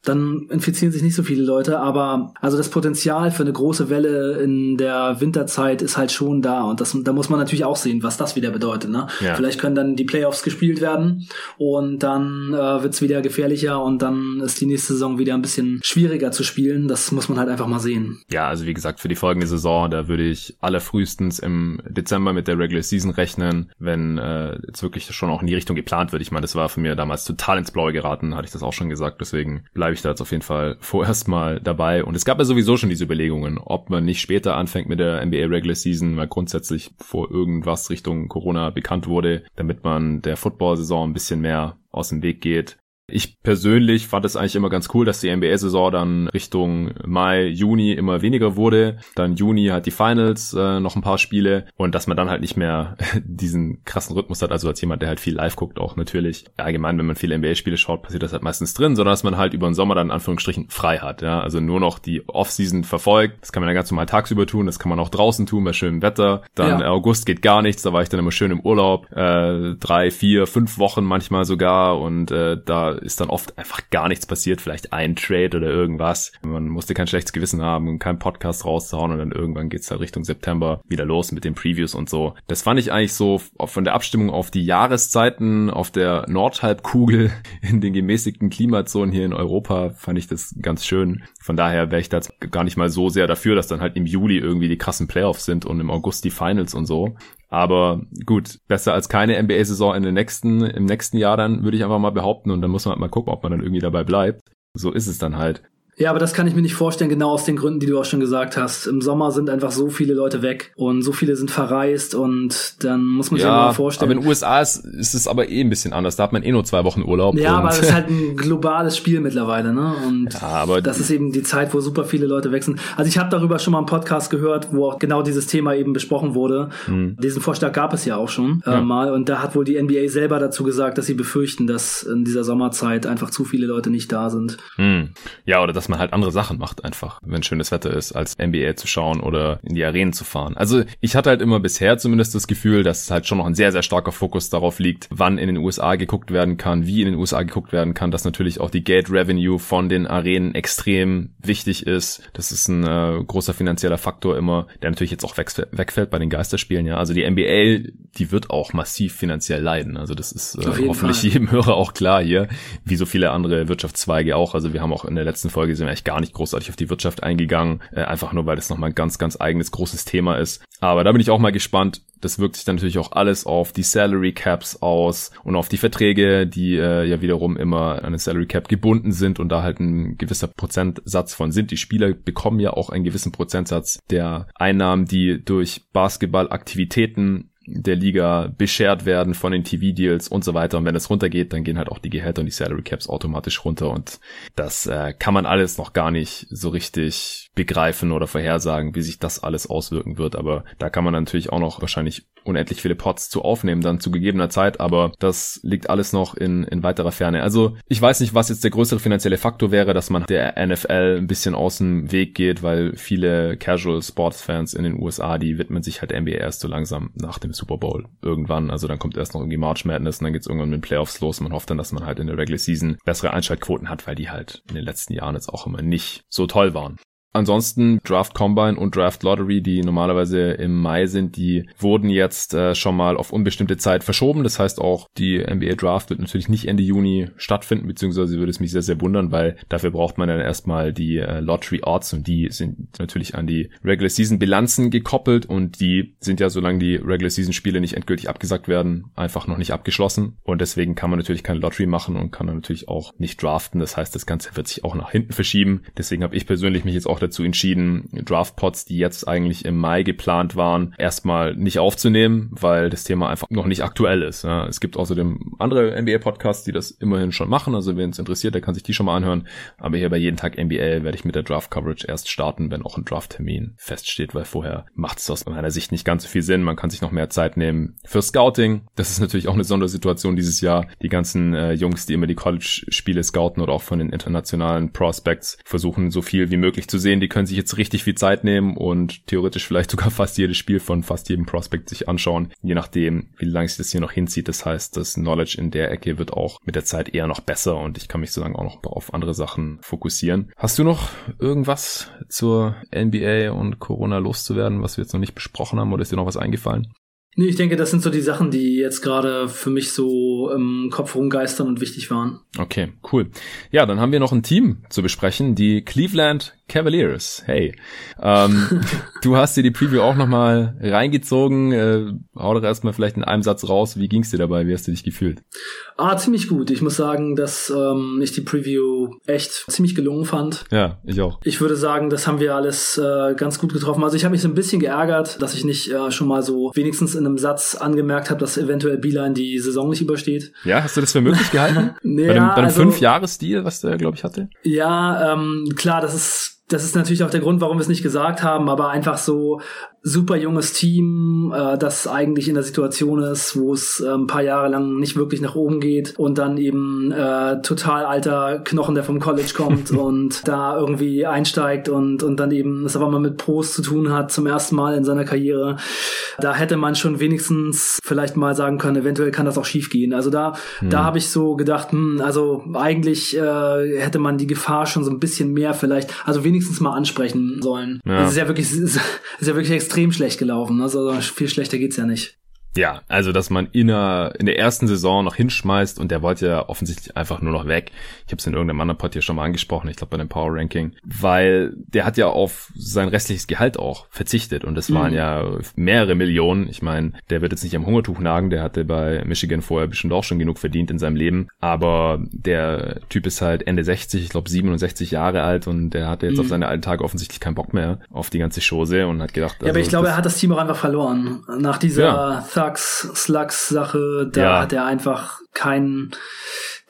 [0.04, 4.40] dann infizieren sich nicht so viele Leute, aber also das Potenzial für eine große Welle
[4.40, 8.04] in der Winterzeit ist halt schon da und das, da muss man natürlich auch sehen,
[8.04, 8.90] was das wieder bedeutet.
[8.90, 9.08] Ne?
[9.20, 9.36] Ja.
[9.36, 14.02] Vielleicht können dann die Playoffs gespielt werden und dann äh, wird es wieder gefährlicher und
[14.02, 16.88] dann ist die nächste Saison wieder ein bisschen schwieriger zu spielen.
[16.88, 18.20] Das muss man halt einfach mal sehen.
[18.32, 22.48] Ja, also wie gesagt, für die folgende Saison, da würde ich allerfrühestens im Dezember mit
[22.48, 26.22] der Regular Season rechnen, wenn äh, jetzt wirklich schon auch in die Richtung geplant wird.
[26.22, 28.74] Ich meine, das war für mir damals total ins Blaue geraten, hatte ich das auch
[28.74, 32.04] schon gesagt, deswegen bleibe ich da jetzt auf jeden Fall vorerst mal dabei.
[32.04, 35.26] Und es gab ja sowieso schon diese Überlegungen, ob man nicht später anfängt mit der
[35.26, 41.10] NBA Regular Season, weil grundsätzlich vor irgendwas Richtung Corona bekannt wurde, damit man der Football-Saison
[41.10, 42.78] ein bisschen mehr aus dem Weg geht.
[43.10, 47.94] Ich persönlich fand es eigentlich immer ganz cool, dass die NBA-Saison dann Richtung Mai, Juni
[47.94, 48.98] immer weniger wurde.
[49.16, 52.42] Dann Juni halt die Finals, äh, noch ein paar Spiele und dass man dann halt
[52.42, 55.96] nicht mehr diesen krassen Rhythmus hat, also als jemand, der halt viel live guckt auch
[55.96, 56.44] natürlich.
[56.58, 59.54] Allgemein, wenn man viele NBA-Spiele schaut, passiert das halt meistens drin, sondern dass man halt
[59.54, 61.40] über den Sommer dann in Anführungsstrichen frei hat, ja.
[61.40, 63.38] Also nur noch die Off-Season verfolgt.
[63.40, 65.72] Das kann man dann ganz normal tagsüber tun, das kann man auch draußen tun bei
[65.72, 66.42] schönem Wetter.
[66.56, 66.90] Dann ja.
[66.90, 69.10] August geht gar nichts, da war ich dann immer schön im Urlaub.
[69.14, 74.08] Äh, drei, vier, fünf Wochen manchmal sogar und äh, da ist dann oft einfach gar
[74.08, 76.32] nichts passiert, vielleicht ein Trade oder irgendwas.
[76.42, 80.02] Man musste kein schlechtes Gewissen haben und keinen Podcast rauszuhauen und dann irgendwann geht's halt
[80.02, 82.36] Richtung September wieder los mit den Previews und so.
[82.48, 87.32] Das fand ich eigentlich so von der Abstimmung auf die Jahreszeiten auf der Nordhalbkugel
[87.62, 91.24] in den gemäßigten Klimazonen hier in Europa fand ich das ganz schön.
[91.42, 92.20] Von daher wäre ich da
[92.52, 95.46] gar nicht mal so sehr dafür, dass dann halt im Juli irgendwie die krassen Playoffs
[95.46, 97.16] sind und im August die Finals und so.
[97.50, 101.84] Aber gut, besser als keine NBA-Saison in den nächsten, im nächsten Jahr dann, würde ich
[101.84, 102.52] einfach mal behaupten.
[102.52, 104.42] Und dann muss man halt mal gucken, ob man dann irgendwie dabei bleibt.
[104.74, 105.64] So ist es dann halt.
[105.98, 108.06] Ja, aber das kann ich mir nicht vorstellen, genau aus den Gründen, die du auch
[108.06, 108.86] schon gesagt hast.
[108.86, 113.04] Im Sommer sind einfach so viele Leute weg und so viele sind verreist und dann
[113.04, 114.12] muss man sich ja, mal vorstellen.
[114.12, 116.16] Aber in den USA ist, ist es aber eh ein bisschen anders.
[116.16, 117.36] Da hat man eh nur zwei Wochen Urlaub.
[117.36, 119.96] Ja, aber es ist halt ein globales Spiel mittlerweile, ne?
[120.06, 122.80] Und ja, aber das ist eben die Zeit, wo super viele Leute sind.
[122.96, 125.94] Also ich habe darüber schon mal einen Podcast gehört, wo auch genau dieses Thema eben
[125.94, 126.70] besprochen wurde.
[126.86, 127.18] Hm.
[127.22, 128.82] Diesen Vorschlag gab es ja auch schon äh, ja.
[128.82, 132.24] mal und da hat wohl die NBA selber dazu gesagt, dass sie befürchten, dass in
[132.24, 134.58] dieser Sommerzeit einfach zu viele Leute nicht da sind.
[134.76, 135.10] Hm.
[135.46, 138.38] Ja, oder dass dass man halt andere Sachen macht einfach, wenn schönes Wetter ist, als
[138.38, 140.58] NBA zu schauen oder in die Arenen zu fahren.
[140.58, 143.72] Also ich hatte halt immer bisher zumindest das Gefühl, dass halt schon noch ein sehr,
[143.72, 147.16] sehr starker Fokus darauf liegt, wann in den USA geguckt werden kann, wie in den
[147.16, 151.88] USA geguckt werden kann, dass natürlich auch die Gate Revenue von den Arenen extrem wichtig
[151.88, 152.22] ist.
[152.34, 156.30] Das ist ein äh, großer finanzieller Faktor immer, der natürlich jetzt auch wegfällt bei den
[156.30, 156.98] Geisterspielen, ja.
[156.98, 159.96] Also die NBA, die wird auch massiv finanziell leiden.
[159.96, 161.14] Also das ist äh, hoffentlich Fall.
[161.32, 162.50] jedem Hörer auch klar hier,
[162.84, 164.54] wie so viele andere Wirtschaftszweige auch.
[164.54, 166.90] Also wir haben auch in der letzten Folge sind eigentlich gar nicht großartig auf die
[166.90, 170.64] Wirtschaft eingegangen, äh, einfach nur, weil das nochmal ein ganz, ganz eigenes großes Thema ist.
[170.80, 172.02] Aber da bin ich auch mal gespannt.
[172.20, 175.78] Das wirkt sich dann natürlich auch alles auf die Salary Caps aus und auf die
[175.78, 179.80] Verträge, die äh, ja wiederum immer an eine Salary Cap gebunden sind und da halt
[179.80, 181.72] ein gewisser Prozentsatz von sind.
[181.72, 188.52] Die Spieler bekommen ja auch einen gewissen Prozentsatz der Einnahmen, die durch Basketballaktivitäten der Liga
[188.58, 190.78] beschert werden von den TV-Deals und so weiter.
[190.78, 193.64] Und wenn es runtergeht, dann gehen halt auch die Gehälter und die Salary Caps automatisch
[193.66, 193.92] runter.
[193.92, 194.20] Und
[194.56, 199.18] das äh, kann man alles noch gar nicht so richtig begreifen oder vorhersagen, wie sich
[199.18, 200.36] das alles auswirken wird.
[200.36, 204.12] Aber da kann man natürlich auch noch wahrscheinlich unendlich viele Pots zu aufnehmen, dann zu
[204.12, 207.42] gegebener Zeit, aber das liegt alles noch in, in weiterer Ferne.
[207.42, 211.18] Also ich weiß nicht, was jetzt der größere finanzielle Faktor wäre, dass man der NFL
[211.18, 215.58] ein bisschen aus dem Weg geht, weil viele Casual Sports Fans in den USA, die
[215.58, 218.70] widmen sich halt NBA erst so langsam nach dem Super Bowl irgendwann.
[218.70, 221.20] Also dann kommt erst noch irgendwie March Madness und dann geht's irgendwann mit den Playoffs
[221.20, 221.42] los.
[221.42, 224.30] Man hofft dann, dass man halt in der Regular Season bessere Einschaltquoten hat, weil die
[224.30, 226.98] halt in den letzten Jahren jetzt auch immer nicht so toll waren.
[227.34, 232.74] Ansonsten Draft Combine und Draft Lottery, die normalerweise im Mai sind, die wurden jetzt äh,
[232.74, 234.44] schon mal auf unbestimmte Zeit verschoben.
[234.44, 238.60] Das heißt auch, die NBA Draft wird natürlich nicht Ende Juni stattfinden, beziehungsweise würde es
[238.60, 242.28] mich sehr, sehr wundern, weil dafür braucht man dann erstmal die äh, Lottery Odds und
[242.28, 246.96] die sind natürlich an die Regular Season Bilanzen gekoppelt und die sind ja, solange die
[246.96, 250.38] Regular Season Spiele nicht endgültig abgesagt werden, einfach noch nicht abgeschlossen.
[250.44, 253.80] Und deswegen kann man natürlich keine Lottery machen und kann dann natürlich auch nicht draften.
[253.80, 255.84] Das heißt, das Ganze wird sich auch nach hinten verschieben.
[255.98, 260.04] Deswegen habe ich persönlich mich jetzt auch dazu entschieden, Draftpots, die jetzt eigentlich im Mai
[260.04, 264.44] geplant waren, erstmal nicht aufzunehmen, weil das Thema einfach noch nicht aktuell ist.
[264.44, 264.66] Ja.
[264.68, 267.76] Es gibt außerdem andere NBA-Podcasts, die das immerhin schon machen.
[267.76, 269.48] Also wenn es interessiert, der kann sich die schon mal anhören.
[269.78, 272.98] Aber hier bei jeden Tag NBA werde ich mit der Draft-Coverage erst starten, wenn auch
[272.98, 276.64] ein Draft-Termin feststeht, weil vorher macht es aus meiner Sicht nicht ganz so viel Sinn.
[276.64, 278.88] Man kann sich noch mehr Zeit nehmen für Scouting.
[278.96, 280.88] Das ist natürlich auch eine Sondersituation dieses Jahr.
[281.02, 285.58] Die ganzen äh, Jungs, die immer die College-Spiele scouten oder auch von den internationalen Prospects
[285.66, 288.44] versuchen, so viel wie möglich zu sehen sehen, die können sich jetzt richtig viel Zeit
[288.44, 292.76] nehmen und theoretisch vielleicht sogar fast jedes Spiel von fast jedem Prospect sich anschauen, je
[292.76, 294.50] nachdem, wie lange sich das hier noch hinzieht.
[294.50, 297.78] Das heißt, das Knowledge in der Ecke wird auch mit der Zeit eher noch besser
[297.78, 300.52] und ich kann mich so lange auch noch auf andere Sachen fokussieren.
[300.58, 305.80] Hast du noch irgendwas zur NBA und Corona loszuwerden, was wir jetzt noch nicht besprochen
[305.80, 306.94] haben oder ist dir noch was eingefallen?
[307.40, 310.90] Nee, ich denke, das sind so die Sachen, die jetzt gerade für mich so im
[310.92, 312.40] Kopf rumgeistern und wichtig waren.
[312.58, 313.30] Okay, cool.
[313.70, 317.44] Ja, dann haben wir noch ein Team zu besprechen, die Cleveland Cavaliers.
[317.46, 317.76] Hey,
[318.22, 318.82] ähm,
[319.22, 321.72] du hast dir die Preview auch nochmal reingezogen.
[321.72, 323.98] Äh, hau doch erstmal vielleicht in einem Satz raus.
[323.98, 324.68] Wie ging's dir dabei?
[324.68, 325.44] Wie hast du dich gefühlt?
[325.96, 326.70] Ah, ziemlich gut.
[326.70, 330.66] Ich muss sagen, dass ähm, ich die Preview echt ziemlich gelungen fand.
[330.70, 331.40] Ja, ich auch.
[331.44, 334.04] Ich würde sagen, das haben wir alles äh, ganz gut getroffen.
[334.04, 336.72] Also ich habe mich so ein bisschen geärgert, dass ich nicht äh, schon mal so
[336.76, 340.52] wenigstens in einem Satz angemerkt habe, dass eventuell Beeline die Saison nicht übersteht.
[340.66, 341.96] Ja, hast du das für möglich gehalten?
[342.04, 344.50] nee, bei dem, bei dem also, Fünf-Jahres-Deal, was der, glaube ich, hatte?
[344.64, 348.04] Ja, ähm, klar, das ist das ist natürlich auch der Grund, warum wir es nicht
[348.04, 349.62] gesagt haben, aber einfach so
[350.08, 354.42] super junges Team, äh, das eigentlich in der Situation ist, wo es äh, ein paar
[354.42, 359.04] Jahre lang nicht wirklich nach oben geht und dann eben äh, total alter Knochen, der
[359.04, 363.38] vom College kommt und da irgendwie einsteigt und, und dann eben das aber mal mit
[363.38, 365.78] Pros zu tun hat zum ersten Mal in seiner Karriere.
[366.40, 370.14] Da hätte man schon wenigstens vielleicht mal sagen können, eventuell kann das auch schief gehen.
[370.14, 370.90] Also da, hm.
[370.90, 375.12] da habe ich so gedacht, hm, also eigentlich äh, hätte man die Gefahr schon so
[375.12, 378.00] ein bisschen mehr vielleicht, also wenigstens mal ansprechen sollen.
[378.06, 378.22] Ja.
[378.22, 379.00] Das ist ja wirklich, ist,
[379.40, 380.80] ist ja wirklich extrem extrem schlecht gelaufen.
[380.80, 382.38] Also viel schlechter geht's ja nicht.
[382.78, 386.48] Ja, also dass man in der, in der ersten Saison noch hinschmeißt und der wollte
[386.48, 387.92] ja offensichtlich einfach nur noch weg.
[388.26, 390.30] Ich habe es in irgendeinem anderen Pod hier schon mal angesprochen, ich glaube bei dem
[390.30, 395.12] Power Ranking, weil der hat ja auf sein restliches Gehalt auch verzichtet und das waren
[395.12, 395.18] mhm.
[395.18, 395.44] ja
[395.76, 396.70] mehrere Millionen.
[396.70, 400.14] Ich meine, der wird jetzt nicht am Hungertuch nagen, der hatte bei Michigan vorher bestimmt
[400.14, 404.30] auch schon genug verdient in seinem Leben, aber der Typ ist halt Ende 60, ich
[404.30, 406.42] glaube 67 Jahre alt und der hatte jetzt mhm.
[406.42, 409.56] auf seine alten Tage offensichtlich keinen Bock mehr auf die ganze Chose und hat gedacht,
[409.62, 412.42] ja, aber also ich glaube, er hat das Team auch einfach verloren nach dieser ja.
[412.76, 414.62] Slugs, Slugs Sache, da ja.
[414.62, 416.12] hat er einfach keinen,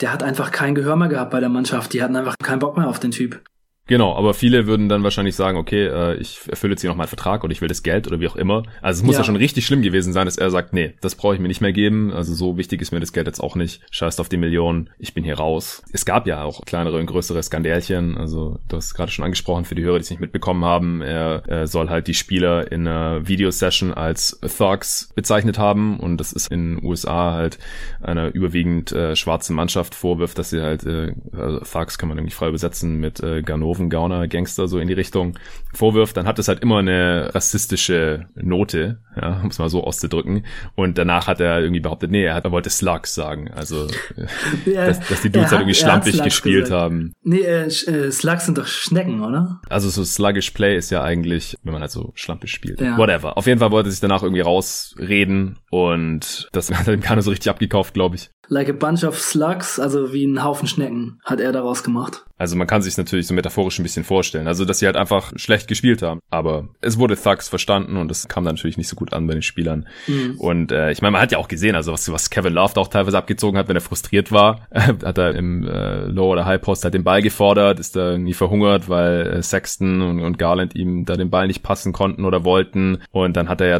[0.02, 1.94] der hat einfach kein Gehör mehr gehabt bei der Mannschaft.
[1.94, 3.42] Die hatten einfach keinen Bock mehr auf den Typ.
[3.88, 7.08] Genau, aber viele würden dann wahrscheinlich sagen, okay, äh, ich erfülle jetzt hier noch meinen
[7.08, 8.64] Vertrag oder ich will das Geld oder wie auch immer.
[8.82, 9.22] Also es muss ja.
[9.22, 11.62] ja schon richtig schlimm gewesen sein, dass er sagt, nee, das brauche ich mir nicht
[11.62, 12.12] mehr geben.
[12.12, 13.82] Also so wichtig ist mir das Geld jetzt auch nicht.
[13.90, 15.84] Scheißt auf die Millionen, ich bin hier raus.
[15.94, 18.18] Es gab ja auch kleinere und größere Skandälchen.
[18.18, 21.44] Also du hast gerade schon angesprochen, für die Hörer, die es nicht mitbekommen haben, er,
[21.48, 26.52] er soll halt die Spieler in einer Videosession als Thugs bezeichnet haben und das ist
[26.52, 27.58] in den USA halt
[28.02, 32.36] einer überwiegend äh, schwarzen Mannschaft vorwirft, dass sie halt, äh, also Thugs kann man irgendwie
[32.36, 35.38] frei übersetzen mit äh, Ganova Ganoven, Gauner, Gangster so in die Richtung
[35.74, 40.46] vorwirft, dann hat es halt immer eine rassistische Note, ja, um es mal so auszudrücken.
[40.76, 43.52] Und danach hat er irgendwie behauptet, nee, er, hat, er wollte Slugs sagen.
[43.52, 43.88] Also,
[44.66, 46.82] ja, dass, dass, die Dudes halt irgendwie schlampig gespielt gesagt.
[46.82, 47.14] haben.
[47.24, 49.62] Nee, äh, äh, Slugs sind doch Schnecken, oder?
[49.70, 52.82] Also so sluggish Play ist ja eigentlich, wenn man halt so schlampig spielt.
[52.82, 52.98] Ja.
[52.98, 53.38] Whatever.
[53.38, 57.30] Auf jeden Fall wollte er sich danach irgendwie rausreden und das hat ihm keiner so
[57.30, 58.30] richtig abgekauft, glaube ich.
[58.50, 62.27] Like a bunch of slugs, also wie ein Haufen Schnecken, hat er daraus gemacht.
[62.38, 64.48] Also man kann sich natürlich so metaphorisch ein bisschen vorstellen.
[64.48, 66.20] Also, dass sie halt einfach schlecht gespielt haben.
[66.30, 69.34] Aber es wurde Thugs verstanden und das kam dann natürlich nicht so gut an bei
[69.34, 69.88] den Spielern.
[70.08, 70.36] Mhm.
[70.38, 72.88] Und äh, ich meine, man hat ja auch gesehen, also was, was Kevin Love auch
[72.88, 76.94] teilweise abgezogen hat, wenn er frustriert war, hat er im äh, Low- oder High-Post halt
[76.94, 81.16] den Ball gefordert, ist da nie verhungert, weil äh, Sexton und, und Garland ihm da
[81.16, 83.00] den Ball nicht passen konnten oder wollten.
[83.12, 83.80] Und dann hat er ja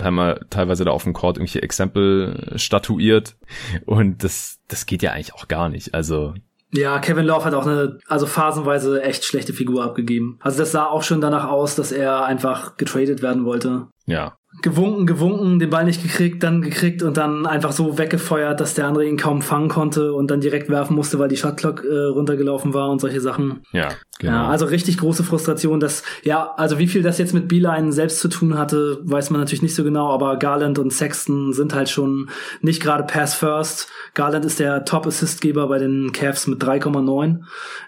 [0.50, 3.36] teilweise da auf dem Court irgendwelche Exempel statuiert.
[3.86, 5.94] Und das das geht ja eigentlich auch gar nicht.
[5.94, 6.34] Also
[6.72, 10.38] ja, Kevin Love hat auch eine, also phasenweise echt schlechte Figur abgegeben.
[10.42, 13.88] Also das sah auch schon danach aus, dass er einfach getradet werden wollte.
[14.06, 18.74] Ja gewunken, gewunken, den Ball nicht gekriegt, dann gekriegt und dann einfach so weggefeuert, dass
[18.74, 22.06] der andere ihn kaum fangen konnte und dann direkt werfen musste, weil die Shotclock äh,
[22.06, 23.62] runtergelaufen war und solche Sachen.
[23.72, 24.32] Ja, genau.
[24.32, 28.20] Ja, also richtig große Frustration, dass, ja, also wie viel das jetzt mit Beeline selbst
[28.20, 31.90] zu tun hatte, weiß man natürlich nicht so genau, aber Garland und Sexton sind halt
[31.90, 32.30] schon
[32.62, 33.90] nicht gerade Pass First.
[34.16, 37.42] Garland ist der Top-Assist-Geber bei den Cavs mit 3,9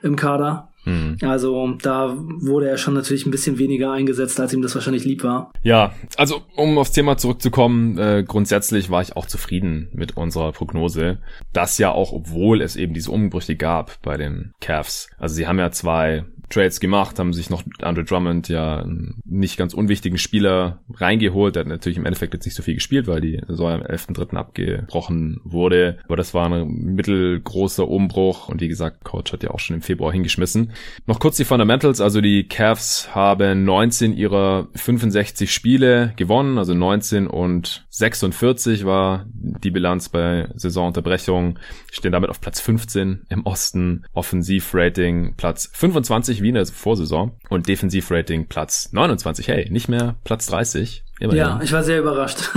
[0.04, 0.69] im Kader.
[0.86, 1.18] Mhm.
[1.22, 5.24] Also da wurde er schon natürlich ein bisschen weniger eingesetzt, als ihm das wahrscheinlich lieb
[5.24, 5.52] war.
[5.62, 11.20] Ja, also um aufs Thema zurückzukommen, äh, grundsätzlich war ich auch zufrieden mit unserer Prognose.
[11.54, 15.10] Das ja auch, obwohl es eben diese Umbrüche gab bei den Cavs.
[15.18, 18.86] Also sie haben ja zwei Trades gemacht, haben sich noch Andre Drummond ja
[19.26, 21.56] nicht ganz unwichtigen Spieler reingeholt.
[21.56, 24.36] Der hat natürlich im Endeffekt jetzt nicht so viel gespielt, weil die Saison am 11.3.
[24.36, 26.00] abgebrochen wurde.
[26.06, 29.82] Aber das war ein mittelgroßer Umbruch und wie gesagt, Coach hat ja auch schon im
[29.82, 30.72] Februar hingeschmissen.
[31.06, 37.28] Noch kurz die Fundamentals, also die Cavs haben 19 ihrer 65 Spiele gewonnen, also 19
[37.28, 41.60] und 46 war die Bilanz bei Saisonunterbrechung.
[41.92, 47.32] Stehen damit auf Platz 15 im Osten, Offensivrating Platz 25 ähnlich wie in der Vorsaison
[47.50, 49.48] und Defensivrating Platz 29.
[49.48, 51.04] Hey, nicht mehr Platz 30.
[51.20, 51.38] Immerhin.
[51.38, 52.50] Ja, ich war sehr überrascht.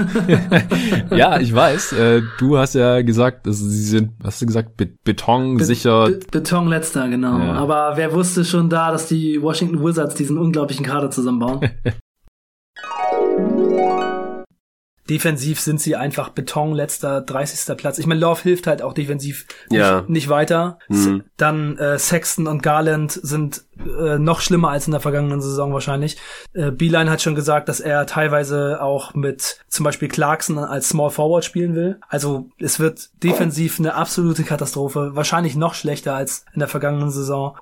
[1.11, 1.95] ja, ich weiß.
[1.95, 6.07] Äh, du hast ja gesagt, also sie sind, hast du gesagt, Be Beton Be sicher.
[6.07, 7.39] Be Beton letzter, genau.
[7.39, 7.55] Ja.
[7.55, 11.61] Aber wer wusste schon da, dass die Washington Wizards diesen unglaublichen Kader zusammenbauen?
[15.09, 17.77] defensiv sind sie einfach Beton, letzter, 30.
[17.77, 17.99] Platz.
[17.99, 20.01] Ich meine, Love hilft halt auch defensiv ja.
[20.01, 20.79] nicht, nicht, weiter.
[20.89, 21.25] Mhm.
[21.37, 26.19] Dann äh, Sexton und Garland sind äh, noch schlimmer als in der vergangenen Saison wahrscheinlich.
[26.53, 31.11] Äh, Beeline hat schon gesagt, dass er teilweise auch mit zum Beispiel Clarkson als Small
[31.11, 31.99] Forward spielen will.
[32.09, 35.11] Also es wird defensiv eine absolute Katastrophe.
[35.15, 37.57] Wahrscheinlich noch schlechter als in der vergangenen Saison.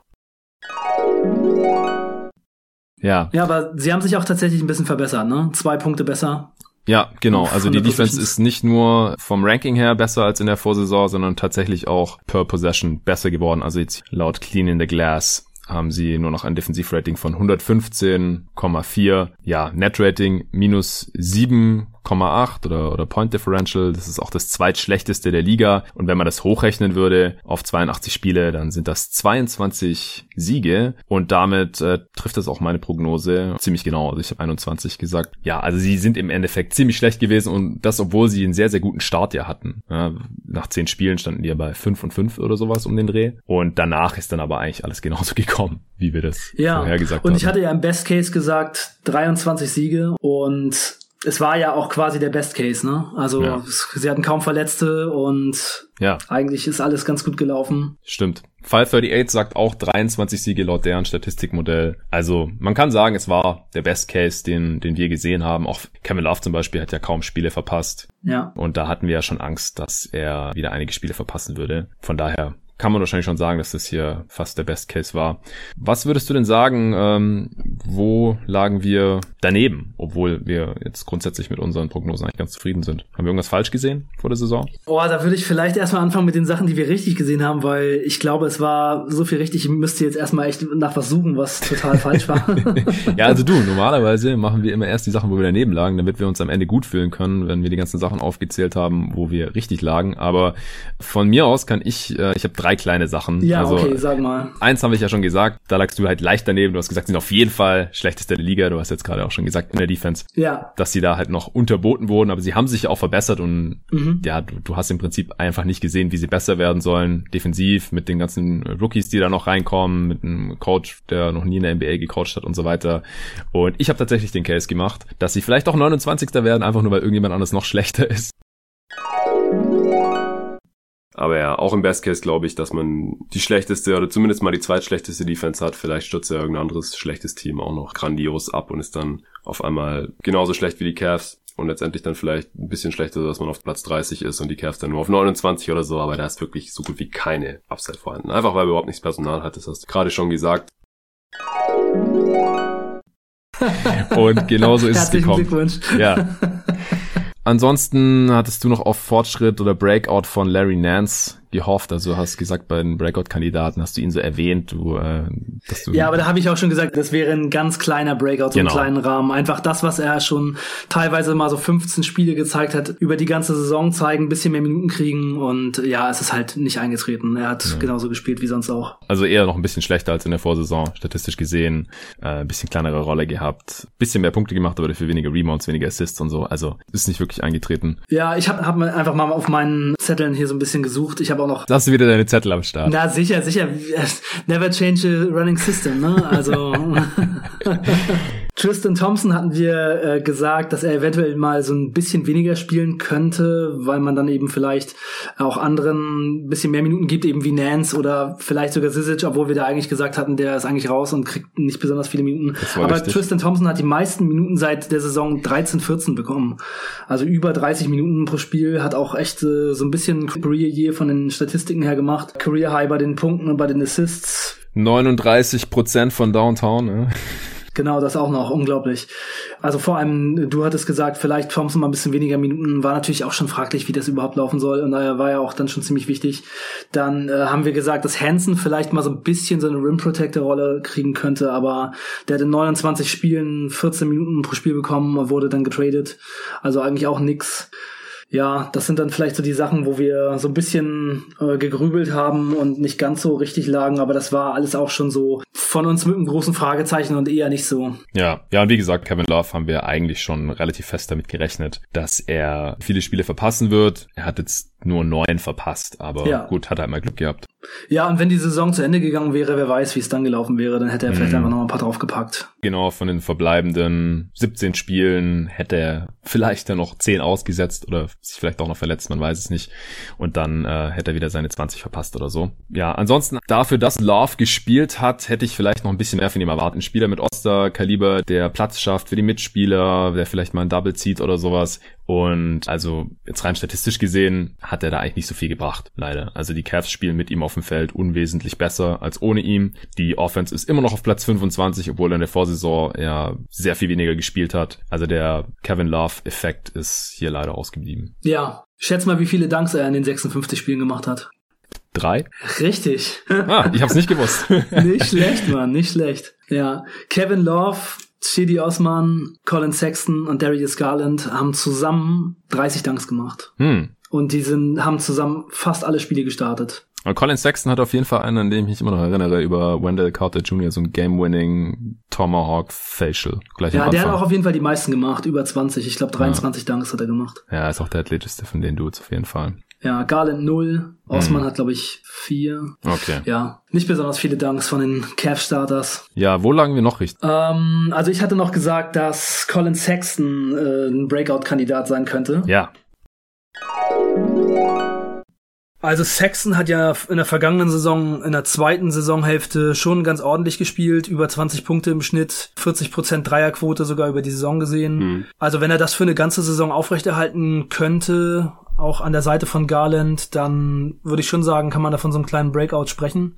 [3.02, 3.30] Ja.
[3.32, 5.50] Ja, aber sie haben sich auch tatsächlich ein bisschen verbessert, ne?
[5.54, 6.52] Zwei Punkte besser.
[6.90, 7.44] Ja, genau.
[7.44, 11.36] Also die Defense ist nicht nur vom Ranking her besser als in der Vorsaison, sondern
[11.36, 13.62] tatsächlich auch per Possession besser geworden.
[13.62, 19.28] Also jetzt laut Clean in the Glass haben sie nur noch ein Defensivrating von 115,4.
[19.42, 21.86] Ja, Netrating minus 7
[22.18, 23.92] 8 oder, oder Point Differential.
[23.92, 25.84] Das ist auch das zweitschlechteste der Liga.
[25.94, 30.94] Und wenn man das hochrechnen würde auf 82 Spiele, dann sind das 22 Siege.
[31.06, 34.10] Und damit äh, trifft das auch meine Prognose ziemlich genau.
[34.10, 35.36] Also ich habe 21 gesagt.
[35.42, 38.68] Ja, also sie sind im Endeffekt ziemlich schlecht gewesen und das, obwohl sie einen sehr,
[38.68, 39.82] sehr guten Start ja hatten.
[39.88, 40.12] Ja,
[40.44, 43.32] nach 10 Spielen standen die ja bei 5 und 5 oder sowas um den Dreh.
[43.46, 45.59] Und danach ist dann aber eigentlich alles genauso gekommen,
[45.96, 47.30] wie wir das ja, vorher gesagt haben.
[47.30, 51.90] Und ich hatte ja im Best Case gesagt 23 Siege und es war ja auch
[51.90, 53.12] quasi der Best Case, ne?
[53.14, 53.62] Also ja.
[53.66, 56.16] sie hatten kaum Verletzte und ja.
[56.28, 57.98] eigentlich ist alles ganz gut gelaufen.
[58.02, 58.42] Stimmt.
[58.62, 61.98] Fall 38 sagt auch 23 Siege laut deren Statistikmodell.
[62.10, 65.66] Also man kann sagen, es war der Best Case, den, den wir gesehen haben.
[65.66, 68.08] Auch Kevin Love zum Beispiel hat ja kaum Spiele verpasst.
[68.22, 68.52] Ja.
[68.56, 71.88] Und da hatten wir ja schon Angst, dass er wieder einige Spiele verpassen würde.
[72.00, 75.42] Von daher kann man wahrscheinlich schon sagen, dass das hier fast der Best Case war.
[75.76, 77.50] Was würdest du denn sagen, ähm,
[77.84, 83.04] wo lagen wir daneben, obwohl wir jetzt grundsätzlich mit unseren Prognosen eigentlich ganz zufrieden sind?
[83.12, 84.66] Haben wir irgendwas falsch gesehen vor der Saison?
[84.86, 87.62] Boah, da würde ich vielleicht erstmal anfangen mit den Sachen, die wir richtig gesehen haben,
[87.62, 91.10] weil ich glaube, es war so viel richtig, ich müsste jetzt erstmal echt nach was
[91.10, 92.46] suchen, was total falsch war.
[93.18, 96.18] ja, also du, normalerweise machen wir immer erst die Sachen, wo wir daneben lagen, damit
[96.18, 99.30] wir uns am Ende gut fühlen können, wenn wir die ganzen Sachen aufgezählt haben, wo
[99.30, 100.16] wir richtig lagen.
[100.16, 100.54] Aber
[100.98, 103.44] von mir aus kann ich, äh, ich habe drei kleine Sachen.
[103.44, 104.50] Ja, also, okay, sag mal.
[104.60, 106.72] Eins habe ich ja schon gesagt, da lagst du halt leicht daneben.
[106.72, 108.70] Du hast gesagt, sie sind auf jeden Fall schlechteste der Liga.
[108.70, 110.72] Du hast jetzt gerade auch schon gesagt in der Defense, ja.
[110.76, 114.22] dass sie da halt noch unterboten wurden, aber sie haben sich auch verbessert und mhm.
[114.24, 117.92] ja, du, du hast im Prinzip einfach nicht gesehen, wie sie besser werden sollen, defensiv
[117.92, 121.62] mit den ganzen Rookies, die da noch reinkommen, mit einem Coach, der noch nie in
[121.62, 123.02] der NBA gecoacht hat und so weiter.
[123.52, 126.32] Und ich habe tatsächlich den Case gemacht, dass sie vielleicht auch 29.
[126.34, 128.30] werden, einfach nur weil irgendjemand anders noch schlechter ist.
[131.14, 134.52] Aber ja, auch im Best Case glaube ich, dass man die schlechteste oder zumindest mal
[134.52, 135.74] die zweitschlechteste Defense hat.
[135.74, 139.64] Vielleicht stürzt ja irgendein anderes schlechtes Team auch noch grandios ab und ist dann auf
[139.64, 143.48] einmal genauso schlecht wie die Cavs und letztendlich dann vielleicht ein bisschen schlechter, dass man
[143.48, 146.26] auf Platz 30 ist und die Cavs dann nur auf 29 oder so, aber da
[146.26, 148.30] ist wirklich so gut wie keine Upside vorhanden.
[148.30, 150.70] Einfach weil überhaupt nichts Personal hat, das hast du gerade schon gesagt.
[154.16, 155.70] und genauso ist es gekommen.
[155.98, 156.38] Ja.
[157.44, 161.92] Ansonsten hattest du noch auf Fortschritt oder Breakout von Larry Nance gehofft.
[161.92, 165.24] Also hast gesagt, bei den Breakout-Kandidaten hast du ihn so erwähnt, du, äh,
[165.68, 165.92] dass du.
[165.92, 168.60] Ja, aber da habe ich auch schon gesagt, das wäre ein ganz kleiner Breakout, so
[168.60, 168.70] genau.
[168.70, 169.30] einen kleinen Rahmen.
[169.30, 170.56] Einfach das, was er schon
[170.88, 174.62] teilweise mal so 15 Spiele gezeigt hat, über die ganze Saison zeigen, ein bisschen mehr
[174.62, 177.36] Minuten kriegen und ja, es ist halt nicht eingetreten.
[177.36, 177.78] Er hat ja.
[177.78, 178.96] genauso gespielt wie sonst auch.
[179.08, 181.88] Also eher noch ein bisschen schlechter als in der Vorsaison, statistisch gesehen.
[182.22, 185.88] Äh, ein bisschen kleinere Rolle gehabt, bisschen mehr Punkte gemacht, aber dafür weniger Rebounds, weniger
[185.88, 186.44] Assists und so.
[186.44, 187.98] Also ist nicht wirklich eingetreten.
[188.08, 191.20] Ja, ich habe hab einfach mal auf meinen Zetteln hier so ein bisschen gesucht.
[191.20, 191.66] Ich habe habe auch noch.
[191.68, 192.92] Hast du wieder deine Zettel am Start.
[192.92, 193.68] Na, sicher, sicher.
[194.46, 196.28] Never change a running system, ne?
[196.30, 196.74] Also.
[198.60, 202.98] Tristan Thompson hatten wir äh, gesagt, dass er eventuell mal so ein bisschen weniger spielen
[202.98, 204.96] könnte, weil man dann eben vielleicht
[205.38, 209.48] auch anderen ein bisschen mehr Minuten gibt, eben wie Nance oder vielleicht sogar Sisic, obwohl
[209.48, 212.54] wir da eigentlich gesagt hatten, der ist eigentlich raus und kriegt nicht besonders viele Minuten.
[212.74, 213.14] Aber richtig.
[213.14, 216.58] Tristan Thompson hat die meisten Minuten seit der Saison 13, 14 bekommen.
[217.08, 220.92] Also über 30 Minuten pro Spiel, hat auch echt äh, so ein bisschen Career Year
[220.92, 222.38] von den Statistiken her gemacht.
[222.38, 224.58] Career High bei den Punkten und bei den Assists.
[224.74, 227.08] 39 Prozent von Downtown, ne?
[227.80, 229.08] Genau, das auch noch, unglaublich.
[229.62, 233.24] Also vor allem, du hattest gesagt, vielleicht Thompson mal ein bisschen weniger Minuten, war natürlich
[233.24, 235.82] auch schon fraglich, wie das überhaupt laufen soll und daher war ja auch dann schon
[235.82, 236.42] ziemlich wichtig.
[236.92, 239.96] Dann äh, haben wir gesagt, dass Hansen vielleicht mal so ein bisschen so eine Rim
[239.96, 241.92] Protector Rolle kriegen könnte, aber
[242.28, 246.18] der hat in 29 Spielen 14 Minuten pro Spiel bekommen wurde dann getradet.
[246.60, 247.70] Also eigentlich auch nix
[248.30, 252.12] ja, das sind dann vielleicht so die Sachen, wo wir so ein bisschen äh, gegrübelt
[252.12, 255.84] haben und nicht ganz so richtig lagen, aber das war alles auch schon so von
[255.86, 257.96] uns mit einem großen Fragezeichen und eher nicht so.
[258.14, 261.80] Ja, ja, und wie gesagt, Kevin Love haben wir eigentlich schon relativ fest damit gerechnet,
[261.92, 264.06] dass er viele Spiele verpassen wird.
[264.14, 266.46] Er hat jetzt nur neun verpasst, aber ja.
[266.46, 267.46] gut, hat er einmal Glück gehabt.
[267.88, 270.58] Ja, und wenn die Saison zu Ende gegangen wäre, wer weiß, wie es dann gelaufen
[270.58, 271.36] wäre, dann hätte er vielleicht mm.
[271.36, 272.48] einfach noch ein paar draufgepackt.
[272.62, 278.38] Genau, von den verbleibenden 17 Spielen hätte er vielleicht dann noch 10 ausgesetzt oder sich
[278.38, 279.70] vielleicht auch noch verletzt, man weiß es nicht.
[280.18, 282.50] Und dann äh, hätte er wieder seine 20 verpasst oder so.
[282.68, 286.40] Ja, ansonsten dafür, dass Love gespielt hat, hätte ich vielleicht noch ein bisschen mehr von
[286.40, 286.78] ihm erwartet.
[286.78, 290.94] Ein Spieler mit Oster-Kaliber, der Platz schafft für die Mitspieler, der vielleicht mal ein Double
[290.94, 291.80] zieht oder sowas.
[292.10, 296.32] Und also jetzt rein statistisch gesehen hat er da eigentlich nicht so viel gebracht, leider.
[296.34, 299.74] Also die Cavs spielen mit ihm auf dem Feld unwesentlich besser als ohne ihm.
[299.96, 303.76] Die Offense ist immer noch auf Platz 25, obwohl er in der Vorsaison ja sehr
[303.76, 304.80] viel weniger gespielt hat.
[304.90, 308.16] Also der Kevin Love-Effekt ist hier leider ausgeblieben.
[308.22, 311.30] Ja, schätz mal, wie viele Dunks er in den 56 Spielen gemacht hat.
[311.92, 312.24] Drei?
[312.58, 313.20] Richtig.
[313.28, 314.50] Ah, ich hab's nicht gewusst.
[314.70, 316.34] nicht schlecht, Mann, nicht schlecht.
[316.48, 317.78] Ja, Kevin Love
[318.22, 323.52] Shidi Osman, Colin Sexton und Darius Garland haben zusammen 30 Dunks gemacht.
[323.56, 323.90] Hm.
[324.10, 326.86] Und die sind, haben zusammen fast alle Spiele gestartet.
[327.04, 329.40] Und Colin Sexton hat auf jeden Fall einen, an dem ich mich immer noch erinnere,
[329.40, 333.40] über Wendell Carter Jr., so ein Game-Winning Tomahawk Facial.
[333.56, 335.86] Gleich ja, der hat auch auf jeden Fall die meisten gemacht, über 20.
[335.86, 336.74] Ich glaube 23 ja.
[336.74, 337.42] Dunks hat er gemacht.
[337.50, 339.54] Ja, ist auch der athletischste von den Dudes auf jeden Fall.
[339.82, 341.46] Ja, Garland 0, Osman hm.
[341.46, 342.76] hat glaube ich 4.
[342.84, 343.20] Okay.
[343.24, 346.06] Ja, nicht besonders viele Dunks von den Cavs-Starters.
[346.14, 347.22] Ja, wo lagen wir noch richtig?
[347.22, 352.42] Ähm, also ich hatte noch gesagt, dass Colin Sexton äh, ein Breakout-Kandidat sein könnte.
[352.46, 352.72] Ja.
[355.82, 360.58] Also Saxon hat ja in der vergangenen Saison, in der zweiten Saisonhälfte schon ganz ordentlich
[360.58, 364.98] gespielt, über 20 Punkte im Schnitt, 40 Prozent Dreierquote sogar über die Saison gesehen.
[364.98, 365.24] Mhm.
[365.38, 369.66] Also wenn er das für eine ganze Saison aufrechterhalten könnte, auch an der Seite von
[369.66, 373.36] Garland, dann würde ich schon sagen, kann man da von so einem kleinen Breakout sprechen.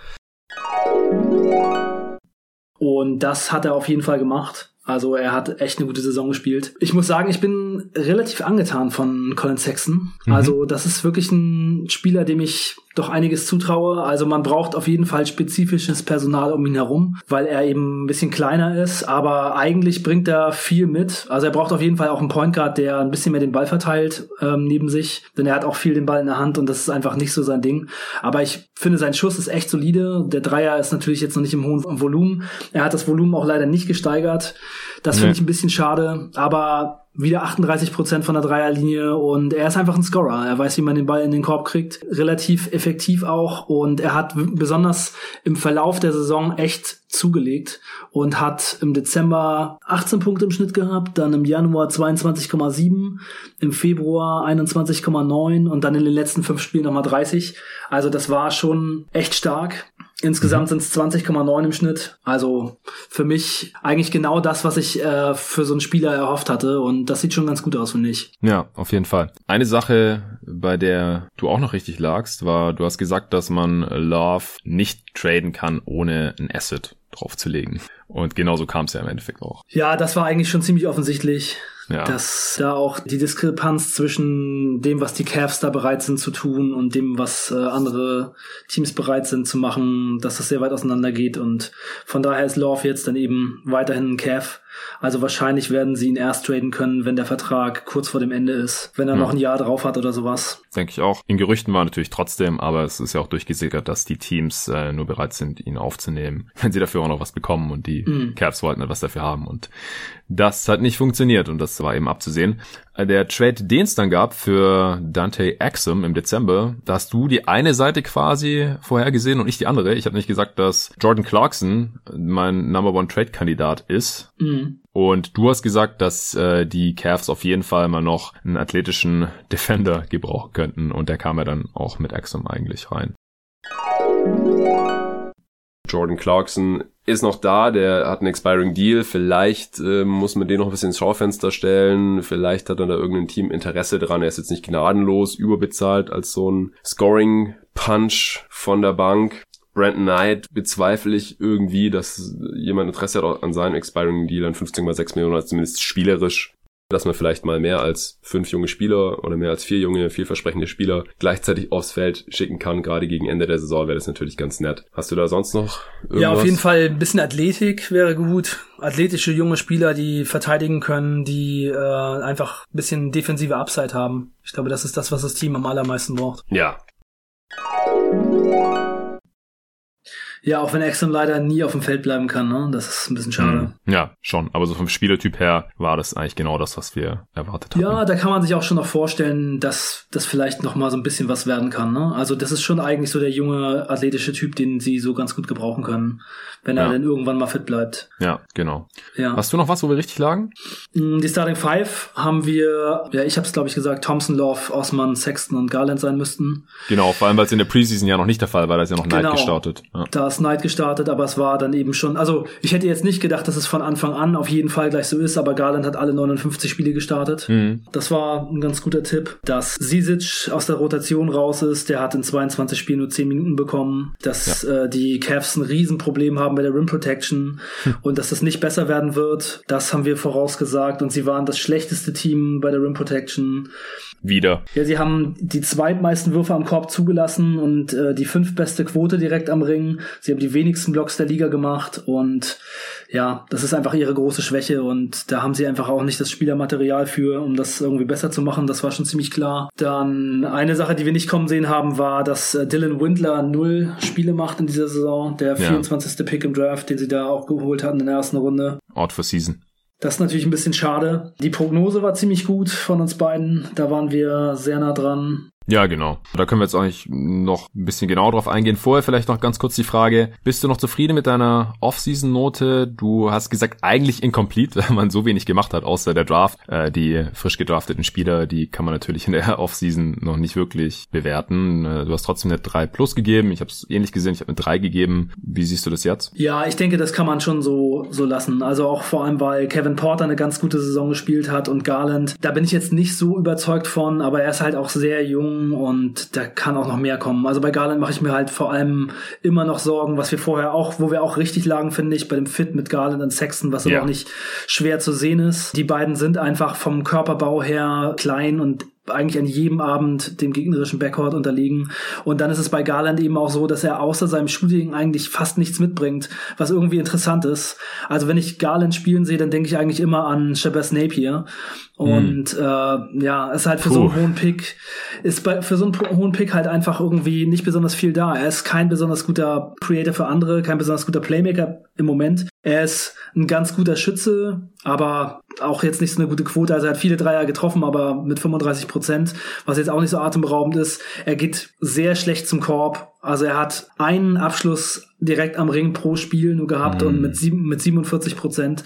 [2.79, 4.72] Und das hat er auf jeden Fall gemacht.
[4.93, 6.75] Also er hat echt eine gute Saison gespielt.
[6.81, 10.13] Ich muss sagen, ich bin relativ angetan von Colin Sexton.
[10.27, 10.33] Mhm.
[10.33, 14.03] Also das ist wirklich ein Spieler, dem ich doch einiges zutraue.
[14.03, 18.07] Also man braucht auf jeden Fall spezifisches Personal um ihn herum, weil er eben ein
[18.07, 21.27] bisschen kleiner ist, aber eigentlich bringt er viel mit.
[21.29, 23.53] Also er braucht auf jeden Fall auch einen Point Guard, der ein bisschen mehr den
[23.53, 26.59] Ball verteilt ähm, neben sich, denn er hat auch viel den Ball in der Hand
[26.59, 27.89] und das ist einfach nicht so sein Ding.
[28.21, 30.25] Aber ich finde, sein Schuss ist echt solide.
[30.27, 32.45] Der Dreier ist natürlich jetzt noch nicht im hohen Volumen.
[32.73, 34.55] Er hat das Volumen auch leider nicht gesteigert.
[35.03, 35.23] Das nee.
[35.23, 39.77] finde ich ein bisschen schade, aber wieder 38 Prozent von der Dreierlinie und er ist
[39.77, 40.47] einfach ein Scorer.
[40.47, 42.01] Er weiß, wie man den Ball in den Korb kriegt.
[42.11, 47.81] Relativ effektiv auch und er hat besonders im Verlauf der Saison echt zugelegt
[48.13, 53.19] und hat im Dezember 18 Punkte im Schnitt gehabt, dann im Januar 22,7,
[53.61, 57.57] im Februar 21,9 und dann in den letzten fünf Spielen nochmal 30.
[57.91, 59.93] Also das war schon echt stark.
[60.23, 62.17] Insgesamt sind es 20,9 im Schnitt.
[62.23, 66.81] Also für mich eigentlich genau das, was ich äh, für so einen Spieler erhofft hatte.
[66.81, 68.33] Und das sieht schon ganz gut aus, finde ich.
[68.41, 69.33] Ja, auf jeden Fall.
[69.47, 73.81] Eine Sache, bei der du auch noch richtig lagst, war, du hast gesagt, dass man
[73.81, 77.81] Love nicht traden kann, ohne ein Asset draufzulegen.
[78.09, 79.63] Und genauso kam es ja im Endeffekt auch.
[79.69, 81.57] Ja, das war eigentlich schon ziemlich offensichtlich.
[81.89, 82.05] Ja.
[82.05, 86.73] Dass da auch die Diskrepanz zwischen dem, was die Cavs da bereit sind zu tun
[86.73, 88.35] und dem, was äh, andere
[88.69, 91.37] Teams bereit sind zu machen, dass das sehr weit auseinander geht.
[91.37, 91.73] Und
[92.07, 94.62] von daher ist Love jetzt dann eben weiterhin ein Cav.
[95.01, 98.53] Also wahrscheinlich werden sie ihn erst traden können, wenn der Vertrag kurz vor dem Ende
[98.53, 99.21] ist, wenn er ja.
[99.21, 100.63] noch ein Jahr drauf hat oder sowas.
[100.75, 101.23] Denke ich auch.
[101.27, 104.93] In Gerüchten war natürlich trotzdem, aber es ist ja auch durchgesickert, dass die Teams äh,
[104.93, 108.35] nur bereit sind, ihn aufzunehmen, wenn sie dafür auch noch was bekommen und die mhm.
[108.35, 109.71] Cavs wollten etwas dafür haben und
[110.29, 112.61] das hat nicht funktioniert und das war eben abzusehen.
[112.95, 117.29] Äh, der Trade, den es dann gab für Dante Axum im Dezember, da hast du
[117.29, 119.95] die eine Seite quasi vorhergesehen und nicht die andere.
[119.95, 124.33] Ich habe nicht gesagt, dass Jordan Clarkson mein Number One Trade Kandidat ist.
[124.39, 124.81] Mhm.
[124.93, 129.29] Und du hast gesagt, dass äh, die Cavs auf jeden Fall mal noch einen athletischen
[129.51, 133.15] Defender gebrauchen könnten und der kam ja dann auch mit Axum eigentlich rein.
[135.89, 140.59] Jordan Clarkson ist noch da, der hat einen expiring Deal, vielleicht äh, muss man den
[140.59, 144.29] noch ein bisschen ins Schaufenster stellen, vielleicht hat dann da irgendein Team Interesse dran, er
[144.29, 149.45] ist jetzt nicht gnadenlos überbezahlt als so ein Scoring Punch von der Bank.
[149.75, 155.17] Brandon Knight bezweifle ich irgendwie, dass jemand Interesse hat an seinem expiring Deal an 15,6
[155.17, 156.55] Millionen, zumindest spielerisch
[156.93, 160.67] dass man vielleicht mal mehr als fünf junge Spieler oder mehr als vier junge, vielversprechende
[160.67, 162.83] Spieler gleichzeitig aufs Feld schicken kann.
[162.83, 164.85] Gerade gegen Ende der Saison wäre das natürlich ganz nett.
[164.93, 166.21] Hast du da sonst noch irgendwas?
[166.21, 168.59] Ja, auf jeden Fall ein bisschen Athletik wäre gut.
[168.79, 174.35] Athletische junge Spieler, die verteidigen können, die äh, einfach ein bisschen defensive Upside haben.
[174.45, 176.45] Ich glaube, das ist das, was das Team am allermeisten braucht.
[176.49, 176.79] Ja,
[180.45, 182.69] ja, auch wenn Exxon leider nie auf dem Feld bleiben kann, ne?
[182.73, 183.59] Das ist ein bisschen schade.
[183.59, 184.51] Hm, ja, schon.
[184.53, 187.81] Aber so vom Spielertyp her war das eigentlich genau das, was wir erwartet haben.
[187.81, 190.97] Ja, da kann man sich auch schon noch vorstellen, dass das vielleicht noch mal so
[190.97, 192.13] ein bisschen was werden kann, ne?
[192.17, 195.47] Also das ist schon eigentlich so der junge athletische Typ, den sie so ganz gut
[195.47, 196.23] gebrauchen können,
[196.65, 196.93] wenn er ja.
[196.93, 198.11] dann irgendwann mal fit bleibt.
[198.19, 198.89] Ja, genau.
[199.17, 199.37] Ja.
[199.37, 200.51] Hast du noch was, wo wir richtig lagen?
[200.93, 204.73] Hm, die Starting Five haben wir, ja, ich habe es glaube ich gesagt, Thompson, Love,
[204.75, 206.67] Osman, Sexton und Garland sein müssten.
[206.89, 208.83] Genau, vor allem weil es in der Preseason ja noch nicht der Fall war, da
[208.83, 209.21] ist ja noch genau.
[209.21, 209.83] Knight gestartet.
[209.95, 210.05] Ja.
[210.11, 213.21] Da ist Knight gestartet, aber es war dann eben schon, also ich hätte jetzt nicht
[213.21, 215.97] gedacht, dass es von Anfang an auf jeden Fall gleich so ist, aber Garland hat
[215.97, 217.49] alle 59 Spiele gestartet.
[217.49, 217.83] Mhm.
[217.93, 219.39] Das war ein ganz guter Tipp.
[219.45, 223.57] Dass Sisic aus der Rotation raus ist, der hat in 22 Spielen nur 10 Minuten
[223.57, 224.15] bekommen.
[224.23, 224.85] Dass ja.
[224.85, 227.95] äh, die Cavs ein Riesenproblem haben bei der Rim Protection hm.
[228.03, 231.59] und dass das nicht besser werden wird, das haben wir vorausgesagt und sie waren das
[231.59, 233.69] schlechteste Team bei der Rim Protection.
[234.23, 234.63] Wieder.
[234.75, 239.51] Ja, sie haben die zweitmeisten Würfe am Korb zugelassen und äh, die fünftbeste Quote direkt
[239.51, 239.99] am Ring.
[240.21, 242.59] Sie haben die wenigsten Blocks der Liga gemacht und
[243.11, 246.31] ja, das ist einfach ihre große Schwäche und da haben sie einfach auch nicht das
[246.31, 248.69] Spielermaterial für, um das irgendwie besser zu machen.
[248.69, 249.69] Das war schon ziemlich klar.
[249.77, 253.93] Dann eine Sache, die wir nicht kommen sehen haben, war, dass äh, Dylan Windler null
[253.99, 255.37] Spiele macht in dieser Saison.
[255.37, 256.19] Der 24.
[256.19, 256.25] Ja.
[256.25, 258.79] Pick im Draft, den sie da auch geholt hatten in der ersten Runde.
[258.95, 259.63] Out for Season.
[260.03, 261.33] Das ist natürlich ein bisschen schade.
[261.41, 263.69] Die Prognose war ziemlich gut von uns beiden.
[263.77, 265.52] Da waren wir sehr nah dran.
[265.67, 266.19] Ja, genau.
[266.35, 268.77] Da können wir jetzt eigentlich noch ein bisschen genauer drauf eingehen.
[268.77, 272.87] Vorher vielleicht noch ganz kurz die Frage, bist du noch zufrieden mit deiner Off-Season-Note?
[272.89, 276.59] Du hast gesagt, eigentlich incomplete, weil man so wenig gemacht hat, außer der Draft.
[276.69, 281.07] Äh, die frisch gedrafteten Spieler, die kann man natürlich in der Off-Season noch nicht wirklich
[281.11, 281.85] bewerten.
[281.85, 283.53] Äh, du hast trotzdem eine 3 Plus gegeben.
[283.53, 285.31] Ich habe es ähnlich gesehen, ich habe eine 3 gegeben.
[285.43, 286.33] Wie siehst du das jetzt?
[286.35, 288.63] Ja, ich denke, das kann man schon so, so lassen.
[288.63, 292.35] Also auch vor allem, weil Kevin Porter eine ganz gute Saison gespielt hat und Garland.
[292.41, 295.62] Da bin ich jetzt nicht so überzeugt von, aber er ist halt auch sehr jung
[295.71, 297.47] und da kann auch noch mehr kommen.
[297.47, 299.11] Also bei Garland mache ich mir halt vor allem
[299.43, 302.35] immer noch Sorgen, was wir vorher auch, wo wir auch richtig lagen, finde ich, bei
[302.35, 303.97] dem Fit mit Garland und Sexton, was ja.
[303.97, 304.29] aber auch nicht
[304.67, 305.77] schwer zu sehen ist.
[305.77, 310.99] Die beiden sind einfach vom Körperbau her klein und eigentlich an jedem Abend dem gegnerischen
[310.99, 311.91] Backcourt unterliegen.
[312.25, 315.29] Und dann ist es bei Garland eben auch so, dass er außer seinem Shooting eigentlich
[315.29, 317.79] fast nichts mitbringt, was irgendwie interessant ist.
[318.09, 321.47] Also wenn ich Garland spielen sehe, dann denke ich eigentlich immer an Shabazz Napier.
[321.97, 322.61] Und mhm.
[322.61, 323.95] äh, ja, ist halt für Puh.
[323.95, 324.77] so einen hohen Pick,
[325.23, 328.35] ist bei, für so einen hohen Pick halt einfach irgendwie nicht besonders viel da.
[328.35, 332.49] Er ist kein besonders guter Creator für andere, kein besonders guter Playmaker im Moment.
[332.63, 336.75] Er ist ein ganz guter Schütze, aber auch jetzt nicht so eine gute Quote.
[336.75, 340.19] Also er hat viele Dreier getroffen, aber mit 35 Prozent, was jetzt auch nicht so
[340.19, 341.01] atemberaubend ist.
[341.25, 343.12] Er geht sehr schlecht zum Korb.
[343.23, 347.07] Also er hat einen Abschluss direkt am Ring pro Spiel nur gehabt mm.
[347.07, 348.83] und mit, sieben, mit 47 Prozent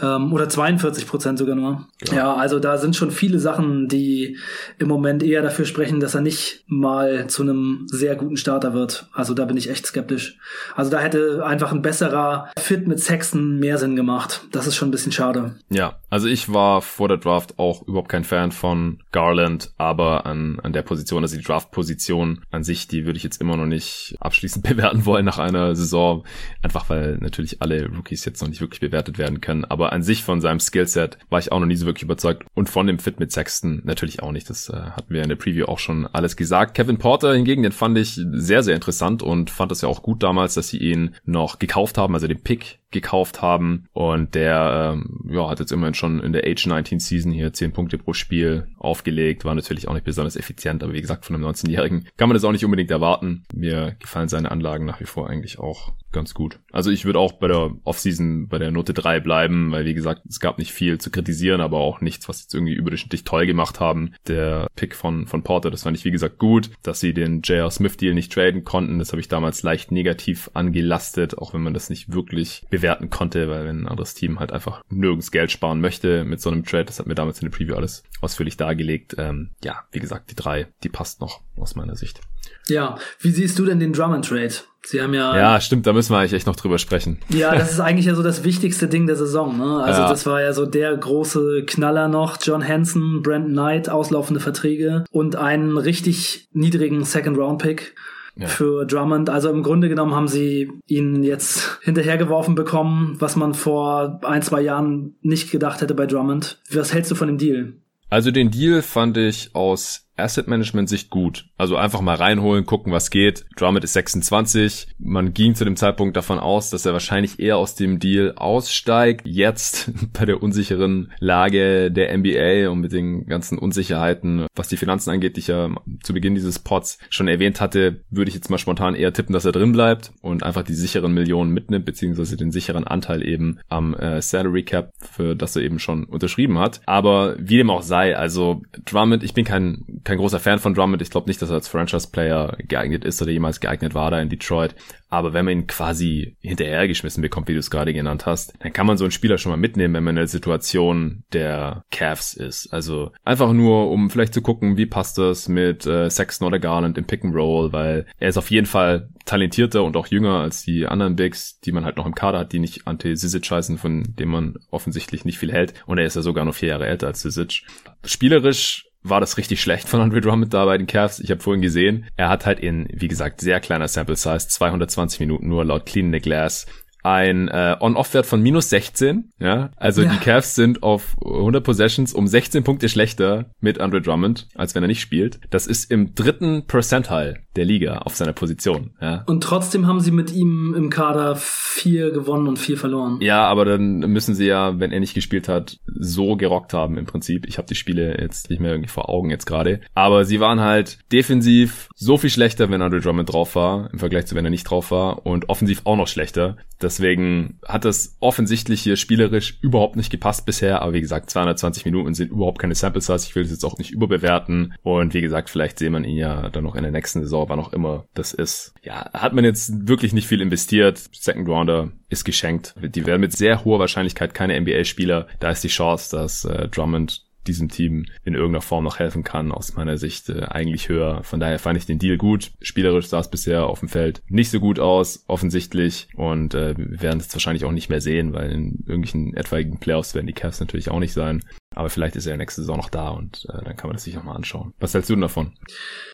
[0.00, 0.16] ja.
[0.16, 1.88] ähm, oder 42 Prozent sogar nur.
[2.06, 2.14] Ja.
[2.14, 4.38] ja, also da sind schon viele Sachen, die
[4.78, 9.08] im Moment eher dafür sprechen, dass er nicht mal zu einem sehr guten Starter wird.
[9.12, 10.38] Also da bin ich echt skeptisch.
[10.76, 14.46] Also da hätte einfach ein besserer Fit mit Sexton mehr Sinn gemacht.
[14.52, 15.56] Das ist schon ein bisschen schade.
[15.68, 20.60] Ja, also ich war vor der Draft auch überhaupt kein Fan von Garland, aber an,
[20.62, 23.71] an der Position, also die Draft-Position an sich, die würde ich jetzt immer noch nicht
[24.20, 26.24] abschließend bewerten wollen nach einer Saison,
[26.62, 30.22] einfach weil natürlich alle Rookies jetzt noch nicht wirklich bewertet werden können, aber an sich
[30.22, 33.20] von seinem Skillset war ich auch noch nie so wirklich überzeugt und von dem Fit
[33.20, 36.36] mit Sexton natürlich auch nicht, das äh, hatten wir in der Preview auch schon alles
[36.36, 36.74] gesagt.
[36.74, 40.22] Kevin Porter hingegen, den fand ich sehr, sehr interessant und fand das ja auch gut
[40.22, 43.86] damals, dass sie ihn noch gekauft haben, also den Pick gekauft haben.
[43.92, 47.72] Und der ähm, ja, hat jetzt immerhin schon in der Age 19 Season hier 10
[47.72, 49.44] Punkte pro Spiel aufgelegt.
[49.44, 52.44] War natürlich auch nicht besonders effizient, aber wie gesagt, von einem 19-Jährigen kann man das
[52.44, 53.44] auch nicht unbedingt erwarten.
[53.62, 56.58] Mir gefallen seine Anlagen nach wie vor eigentlich auch ganz gut.
[56.72, 60.22] Also ich würde auch bei der Offseason bei der Note 3 bleiben, weil wie gesagt,
[60.28, 63.78] es gab nicht viel zu kritisieren, aber auch nichts, was jetzt irgendwie überdurchschnittlich toll gemacht
[63.78, 64.14] haben.
[64.26, 67.70] Der Pick von, von Porter, das fand ich wie gesagt gut, dass sie den J.R.
[67.70, 68.98] Smith Deal nicht traden konnten.
[68.98, 73.48] Das habe ich damals leicht negativ angelastet, auch wenn man das nicht wirklich bewerten konnte,
[73.48, 76.86] weil wenn ein anderes Team halt einfach nirgends Geld sparen möchte mit so einem Trade,
[76.86, 79.14] das hat mir damals in der Preview alles ausführlich dargelegt.
[79.18, 82.20] Ähm, ja, wie gesagt, die drei, die passt noch aus meiner Sicht.
[82.68, 84.54] Ja, wie siehst du denn den Drummond Trade?
[84.84, 85.36] Sie haben ja.
[85.36, 87.18] Ja, stimmt, da müssen wir eigentlich echt noch drüber sprechen.
[87.28, 89.56] Ja, das ist eigentlich ja so das wichtigste Ding der Saison.
[89.56, 89.82] Ne?
[89.82, 90.08] Also ja.
[90.08, 92.38] das war ja so der große Knaller noch.
[92.42, 97.94] John Hansen, Brandon Knight, auslaufende Verträge und einen richtig niedrigen Second Round Pick.
[98.34, 98.46] Ja.
[98.46, 99.28] für Drummond.
[99.28, 104.62] Also im Grunde genommen haben sie ihn jetzt hinterhergeworfen bekommen, was man vor ein, zwei
[104.62, 106.58] Jahren nicht gedacht hätte bei Drummond.
[106.70, 107.74] Was hältst du von dem Deal?
[108.08, 111.46] Also den Deal fand ich aus Asset Management Sicht gut.
[111.56, 113.44] Also einfach mal reinholen, gucken, was geht.
[113.56, 114.88] Drummond ist 26.
[114.98, 119.26] Man ging zu dem Zeitpunkt davon aus, dass er wahrscheinlich eher aus dem Deal aussteigt.
[119.26, 125.10] Jetzt bei der unsicheren Lage der NBA und mit den ganzen Unsicherheiten, was die Finanzen
[125.10, 125.70] angeht, die ich ja
[126.02, 129.44] zu Beginn dieses Pods schon erwähnt hatte, würde ich jetzt mal spontan eher tippen, dass
[129.44, 133.94] er drin bleibt und einfach die sicheren Millionen mitnimmt, beziehungsweise den sicheren Anteil eben am
[133.94, 136.80] äh, Salary Cap, für das er eben schon unterschrieben hat.
[136.86, 141.02] Aber wie dem auch sei, also Drummond, ich bin kein kein großer Fan von Drummond.
[141.02, 144.28] Ich glaube nicht, dass er als Franchise-Player geeignet ist oder jemals geeignet war da in
[144.28, 144.74] Detroit.
[145.08, 148.86] Aber wenn man ihn quasi hinterhergeschmissen bekommt, wie du es gerade genannt hast, dann kann
[148.86, 152.72] man so einen Spieler schon mal mitnehmen, wenn man in der Situation der Cavs ist.
[152.72, 156.96] Also einfach nur, um vielleicht zu gucken, wie passt das mit äh, Sexton oder Garland
[156.96, 160.62] im Pick and Roll, weil er ist auf jeden Fall talentierter und auch jünger als
[160.62, 163.78] die anderen Bigs, die man halt noch im Kader hat, die nicht anti Sisic heißen,
[163.78, 165.74] von dem man offensichtlich nicht viel hält.
[165.86, 167.64] Und er ist ja sogar noch vier Jahre älter als Sisic.
[168.04, 171.20] Spielerisch war das richtig schlecht von Andre Drummond da bei den Cavs.
[171.20, 175.20] Ich habe vorhin gesehen, er hat halt in, wie gesagt, sehr kleiner Sample Size, 220
[175.20, 176.66] Minuten nur laut Clean the Glass,
[177.02, 179.30] ein äh, On-Off-Wert von minus 16.
[179.38, 180.10] Ja, also ja.
[180.10, 184.82] die Cavs sind auf 100 Possessions um 16 Punkte schlechter mit Andre Drummond, als wenn
[184.82, 185.40] er nicht spielt.
[185.50, 188.92] Das ist im dritten Percentile der Liga auf seiner Position.
[189.00, 189.24] Ja.
[189.26, 193.18] Und trotzdem haben sie mit ihm im Kader vier gewonnen und vier verloren.
[193.20, 197.04] Ja, aber dann müssen sie ja, wenn er nicht gespielt hat, so gerockt haben im
[197.04, 197.46] Prinzip.
[197.46, 199.80] Ich habe die Spiele jetzt nicht mehr irgendwie vor Augen jetzt gerade.
[199.94, 204.26] Aber sie waren halt defensiv so viel schlechter, wenn Andre Drummond drauf war, im Vergleich
[204.26, 205.26] zu wenn er nicht drauf war.
[205.26, 206.56] Und offensiv auch noch schlechter.
[206.92, 210.82] Deswegen hat das offensichtlich hier spielerisch überhaupt nicht gepasst bisher.
[210.82, 213.26] Aber wie gesagt, 220 Minuten sind überhaupt keine Sample Size.
[213.26, 214.74] Ich will das jetzt auch nicht überbewerten.
[214.82, 217.60] Und wie gesagt, vielleicht sehen man ihn ja dann noch in der nächsten Saison, wann
[217.60, 218.74] auch immer das ist.
[218.82, 220.98] Ja, hat man jetzt wirklich nicht viel investiert.
[221.12, 222.74] Second Rounder ist geschenkt.
[222.78, 225.28] Die werden mit sehr hoher Wahrscheinlichkeit keine NBA-Spieler.
[225.40, 229.52] Da ist die Chance, dass äh, Drummond diesem Team in irgendeiner Form noch helfen kann,
[229.52, 231.22] aus meiner Sicht äh, eigentlich höher.
[231.22, 232.52] Von daher fand ich den Deal gut.
[232.60, 236.08] Spielerisch sah es bisher auf dem Feld nicht so gut aus, offensichtlich.
[236.14, 240.14] Und äh, wir werden es wahrscheinlich auch nicht mehr sehen, weil in irgendwelchen etwaigen Playoffs
[240.14, 241.42] werden die Cavs natürlich auch nicht sein.
[241.74, 244.18] Aber vielleicht ist er nächste Saison noch da und äh, dann kann man das sich
[244.18, 244.74] auch mal anschauen.
[244.78, 245.52] Was hältst du denn davon?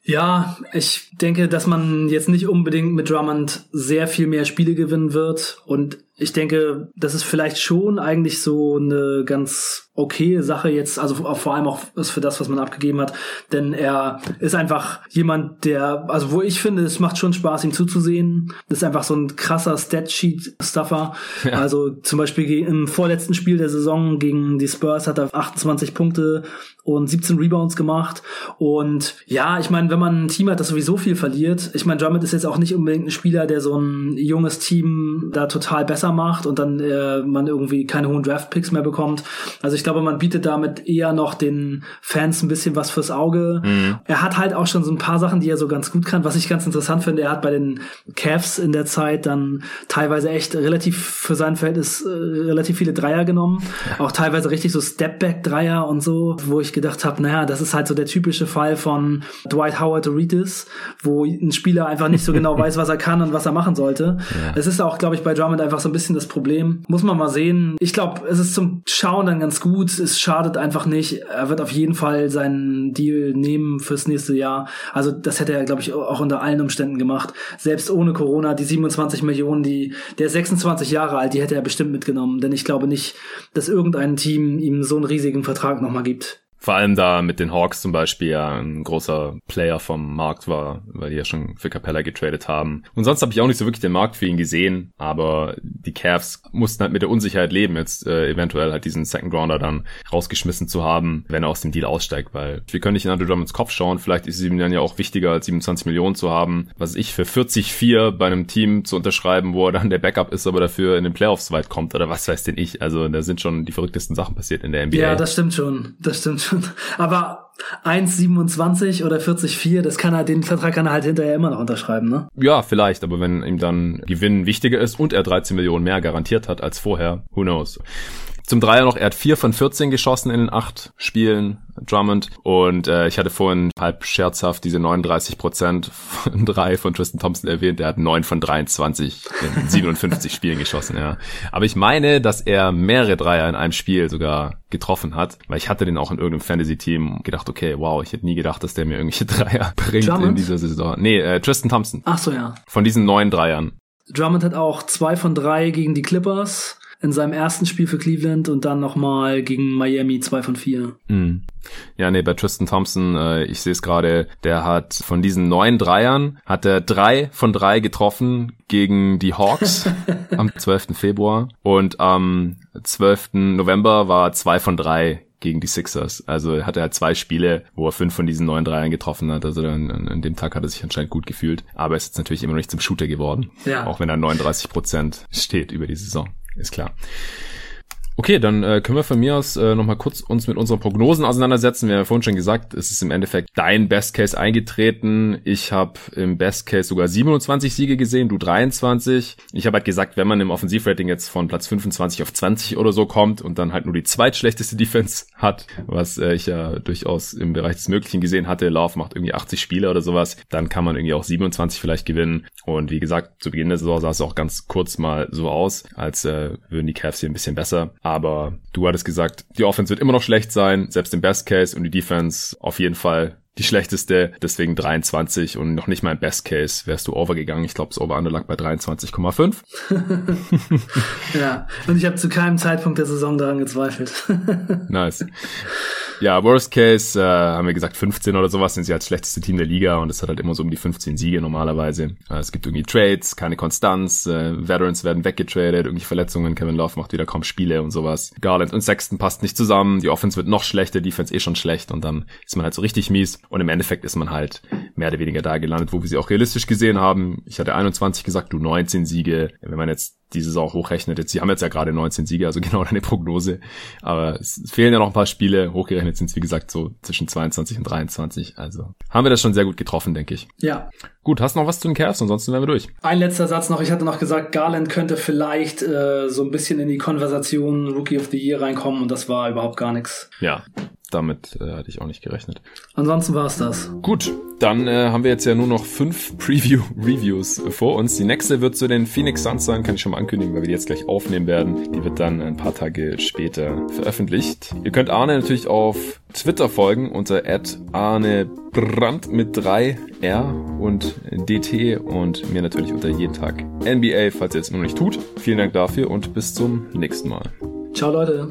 [0.05, 5.13] Ja, ich denke, dass man jetzt nicht unbedingt mit Drummond sehr viel mehr Spiele gewinnen
[5.13, 10.99] wird und ich denke, das ist vielleicht schon eigentlich so eine ganz okay Sache jetzt,
[10.99, 13.13] also vor allem auch für das, was man abgegeben hat,
[13.53, 17.73] denn er ist einfach jemand, der, also wo ich finde, es macht schon Spaß, ihm
[17.73, 18.53] zuzusehen.
[18.69, 21.15] Das ist einfach so ein krasser Statsheet-Stuffer.
[21.45, 21.53] Ja.
[21.53, 26.45] Also zum Beispiel im vorletzten Spiel der Saison gegen die Spurs hat er 28 Punkte
[26.85, 28.23] und 17 Rebounds gemacht.
[28.59, 32.01] Und ja, ich meine, wenn man ein Team hat, das sowieso viel verliert, ich meine,
[32.01, 35.85] Drummond ist jetzt auch nicht unbedingt ein Spieler, der so ein junges Team da total
[35.85, 39.23] besser macht und dann äh, man irgendwie keine hohen Draft-Picks mehr bekommt.
[39.63, 43.63] Also ich glaube, man bietet damit eher noch den Fans ein bisschen was fürs Auge.
[43.65, 43.99] Mhm.
[44.05, 46.25] Er hat halt auch schon so ein paar Sachen, die er so ganz gut kann.
[46.25, 47.81] Was ich ganz interessant finde, er hat bei den
[48.17, 53.25] Cavs in der Zeit dann teilweise echt relativ für sein Verhältnis äh, relativ viele Dreier
[53.25, 53.63] genommen.
[53.99, 57.87] Auch teilweise richtig so Stepback-Dreier und so, wo ich gedacht habe, naja, das ist halt
[57.87, 60.67] so der typische Fall von Dwight Howard Doritis,
[61.03, 63.75] wo ein Spieler einfach nicht so genau weiß, was er kann und was er machen
[63.75, 64.19] sollte.
[64.19, 64.53] Ja.
[64.55, 66.83] Es ist auch, glaube ich, bei Drummond einfach so ein bisschen das Problem.
[66.89, 67.77] Muss man mal sehen.
[67.81, 69.99] Ich glaube, es ist zum Schauen dann ganz gut.
[69.99, 71.23] Es schadet einfach nicht.
[71.23, 74.69] Er wird auf jeden Fall seinen Deal nehmen fürs nächste Jahr.
[74.93, 77.33] Also das hätte er, glaube ich, auch unter allen Umständen gemacht.
[77.59, 81.93] Selbst ohne Corona, die 27 Millionen, die der 26 Jahre alt, die hätte er bestimmt
[81.93, 82.41] mitgenommen.
[82.41, 83.15] Denn ich glaube nicht,
[83.55, 86.43] dass irgendein Team ihm so einen riesigen Vertrag nochmal gibt.
[86.59, 90.83] Vor allem da mit den Hawks zum Beispiel ja ein großer Player vom Markt war,
[90.87, 92.83] weil die ja schon für Capella getradet haben.
[92.95, 95.95] Und sonst habe ich auch nicht so wirklich den Markt für ihn gesehen, aber die
[95.95, 99.87] Cavs mussten halt mit der Unsicherheit leben, jetzt äh, eventuell halt diesen Second Rounder dann
[100.13, 103.27] rausgeschmissen zu haben, wenn er aus dem Deal aussteigt, weil wir können nicht in Andrew
[103.27, 106.31] Drummonds Kopf schauen, vielleicht ist es ihm dann ja auch wichtiger, als 27 Millionen zu
[106.31, 110.33] haben, was ich für 40-4 bei einem Team zu unterschreiben, wo er dann der Backup
[110.33, 112.83] ist, aber dafür in den Playoffs weit kommt oder was weiß denn ich.
[112.83, 114.97] Also da sind schon die verrücktesten Sachen passiert in der NBA.
[114.99, 116.48] Ja, das stimmt schon, das stimmt schon.
[116.99, 117.51] Aber
[117.85, 122.09] 1,27 oder 40,4, das kann er, den Vertrag kann er halt hinterher immer noch unterschreiben,
[122.09, 122.29] ne?
[122.37, 126.49] Ja, vielleicht, aber wenn ihm dann Gewinn wichtiger ist und er 13 Millionen mehr garantiert
[126.49, 127.79] hat als vorher, who knows.
[128.49, 132.31] Zum Dreier noch, er hat vier von 14 geschossen in den acht Spielen, Drummond.
[132.45, 137.51] Und äh, ich hatte vorhin halb scherzhaft diese 39 Prozent von drei von Tristan Thompson
[137.51, 137.79] erwähnt.
[137.79, 141.19] Er hat neun von 23 in 57 Spielen geschossen, ja.
[141.53, 145.69] Aber ich meine, dass er mehrere Dreier in einem Spiel sogar getroffen hat, weil ich
[145.69, 148.87] hatte den auch in irgendeinem Fantasy-Team gedacht, okay, wow, ich hätte nie gedacht, dass der
[148.87, 150.31] mir irgendwelche Dreier bringt Drummond?
[150.31, 150.95] in dieser Saison.
[150.99, 152.01] Nee, äh, Tristan Thompson.
[152.07, 152.55] Ach so, ja.
[152.67, 153.73] Von diesen neun Dreiern.
[154.11, 158.49] Drummond hat auch zwei von drei gegen die Clippers in seinem ersten Spiel für Cleveland
[158.49, 160.97] und dann nochmal gegen Miami zwei von vier.
[161.07, 161.43] Mhm.
[161.97, 165.79] Ja, nee, bei Tristan Thompson, äh, ich sehe es gerade, der hat von diesen neun
[165.79, 169.89] Dreiern, hat er drei von drei getroffen gegen die Hawks
[170.37, 170.89] am 12.
[170.93, 173.31] Februar und am 12.
[173.35, 176.27] November war zwei von drei gegen die Sixers.
[176.27, 179.45] Also er hatte halt zwei Spiele, wo er fünf von diesen neun Dreiern getroffen hat.
[179.45, 181.63] Also an, an dem Tag hat er sich anscheinend gut gefühlt.
[181.77, 183.51] Aber er ist jetzt natürlich immer noch nicht zum Shooter geworden.
[183.65, 183.87] Ja.
[183.87, 186.29] Auch wenn er 39 Prozent steht über die Saison
[186.59, 186.95] ist klar.
[188.21, 191.25] Okay, dann äh, können wir von mir aus äh, nochmal kurz uns mit unseren Prognosen
[191.25, 191.87] auseinandersetzen.
[191.87, 195.39] Wir haben ja vorhin schon gesagt, es ist im Endeffekt dein Best Case eingetreten.
[195.45, 199.37] Ich habe im Best Case sogar 27 Siege gesehen, du 23.
[199.53, 202.91] Ich habe halt gesagt, wenn man im Offensivrating jetzt von Platz 25 auf 20 oder
[202.91, 207.35] so kommt und dann halt nur die zweitschlechteste Defense hat, was äh, ich ja durchaus
[207.35, 210.83] im Bereich des Möglichen gesehen hatte, Love macht irgendwie 80 Spiele oder sowas, dann kann
[210.83, 212.49] man irgendwie auch 27 vielleicht gewinnen.
[212.65, 215.85] Und wie gesagt, zu Beginn der Saison sah es auch ganz kurz mal so aus,
[215.95, 219.91] als äh, würden die Cavs hier ein bisschen besser aber du hattest gesagt, die Offense
[219.91, 223.39] wird immer noch schlecht sein, selbst im Best Case und die Defense auf jeden Fall
[223.59, 227.65] die schlechteste, deswegen 23 und noch nicht mal im Best Case wärst du overgegangen.
[227.65, 229.57] Ich glaube, das Over-Under lag bei 23,5.
[231.39, 234.13] ja, und ich habe zu keinem Zeitpunkt der Saison daran gezweifelt.
[234.89, 235.27] nice.
[236.21, 239.57] Ja, Worst Case, äh, haben wir gesagt 15 oder sowas, sind sie als schlechteste Team
[239.57, 242.17] der Liga und es hat halt immer so um die 15 Siege normalerweise.
[242.29, 246.99] Äh, es gibt irgendwie Trades, keine Konstanz, äh, Veterans werden weggetradet, irgendwie Verletzungen, Kevin Love
[246.99, 248.33] macht wieder kaum Spiele und sowas.
[248.41, 251.93] Garland und Sexton passt nicht zusammen, die Offense wird noch schlechter, Defense eh schon schlecht
[251.93, 254.63] und dann ist man halt so richtig mies und im Endeffekt ist man halt
[254.97, 257.45] mehr oder weniger da gelandet, wo wir sie auch realistisch gesehen haben.
[257.47, 259.53] Ich hatte 21 gesagt, du 19 Siege.
[259.61, 261.19] Wenn man jetzt die Saison hochrechnet.
[261.19, 263.61] Jetzt, sie haben jetzt ja gerade 19 Siege, also genau deine Prognose.
[264.03, 265.73] Aber es fehlen ja noch ein paar Spiele.
[265.73, 268.59] Hochgerechnet sind es, wie gesagt, so zwischen 22 und 23.
[268.59, 270.49] Also haben wir das schon sehr gut getroffen, denke ich.
[270.59, 270.91] Ja.
[271.23, 272.23] Gut, hast du noch was zu den Cavs?
[272.23, 272.89] Ansonsten wären wir durch.
[273.03, 273.81] Ein letzter Satz noch.
[273.81, 278.19] Ich hatte noch gesagt, Garland könnte vielleicht äh, so ein bisschen in die Konversation Rookie
[278.19, 280.31] of the Year reinkommen und das war überhaupt gar nichts.
[280.41, 280.63] Ja,
[281.11, 282.61] damit äh, hatte ich auch nicht gerechnet.
[282.95, 283.91] Ansonsten war es das.
[284.03, 288.17] Gut, dann äh, haben wir jetzt ja nur noch fünf Preview-Reviews vor uns.
[288.17, 290.67] Die nächste wird zu den Phoenix Suns sein, kann ich schon mal ankündigen, weil wir
[290.67, 291.93] die jetzt gleich aufnehmen werden.
[291.93, 294.75] Die wird dann ein paar Tage später veröffentlicht.
[294.85, 297.43] Ihr könnt Arne natürlich auf Twitter folgen unter
[297.93, 301.15] Arne Brandt mit 3 R und
[301.49, 305.19] DT und mir natürlich unter jeden Tag NBA, falls ihr es noch nicht tut.
[305.39, 307.51] Vielen Dank dafür und bis zum nächsten Mal.
[307.95, 308.51] Ciao Leute.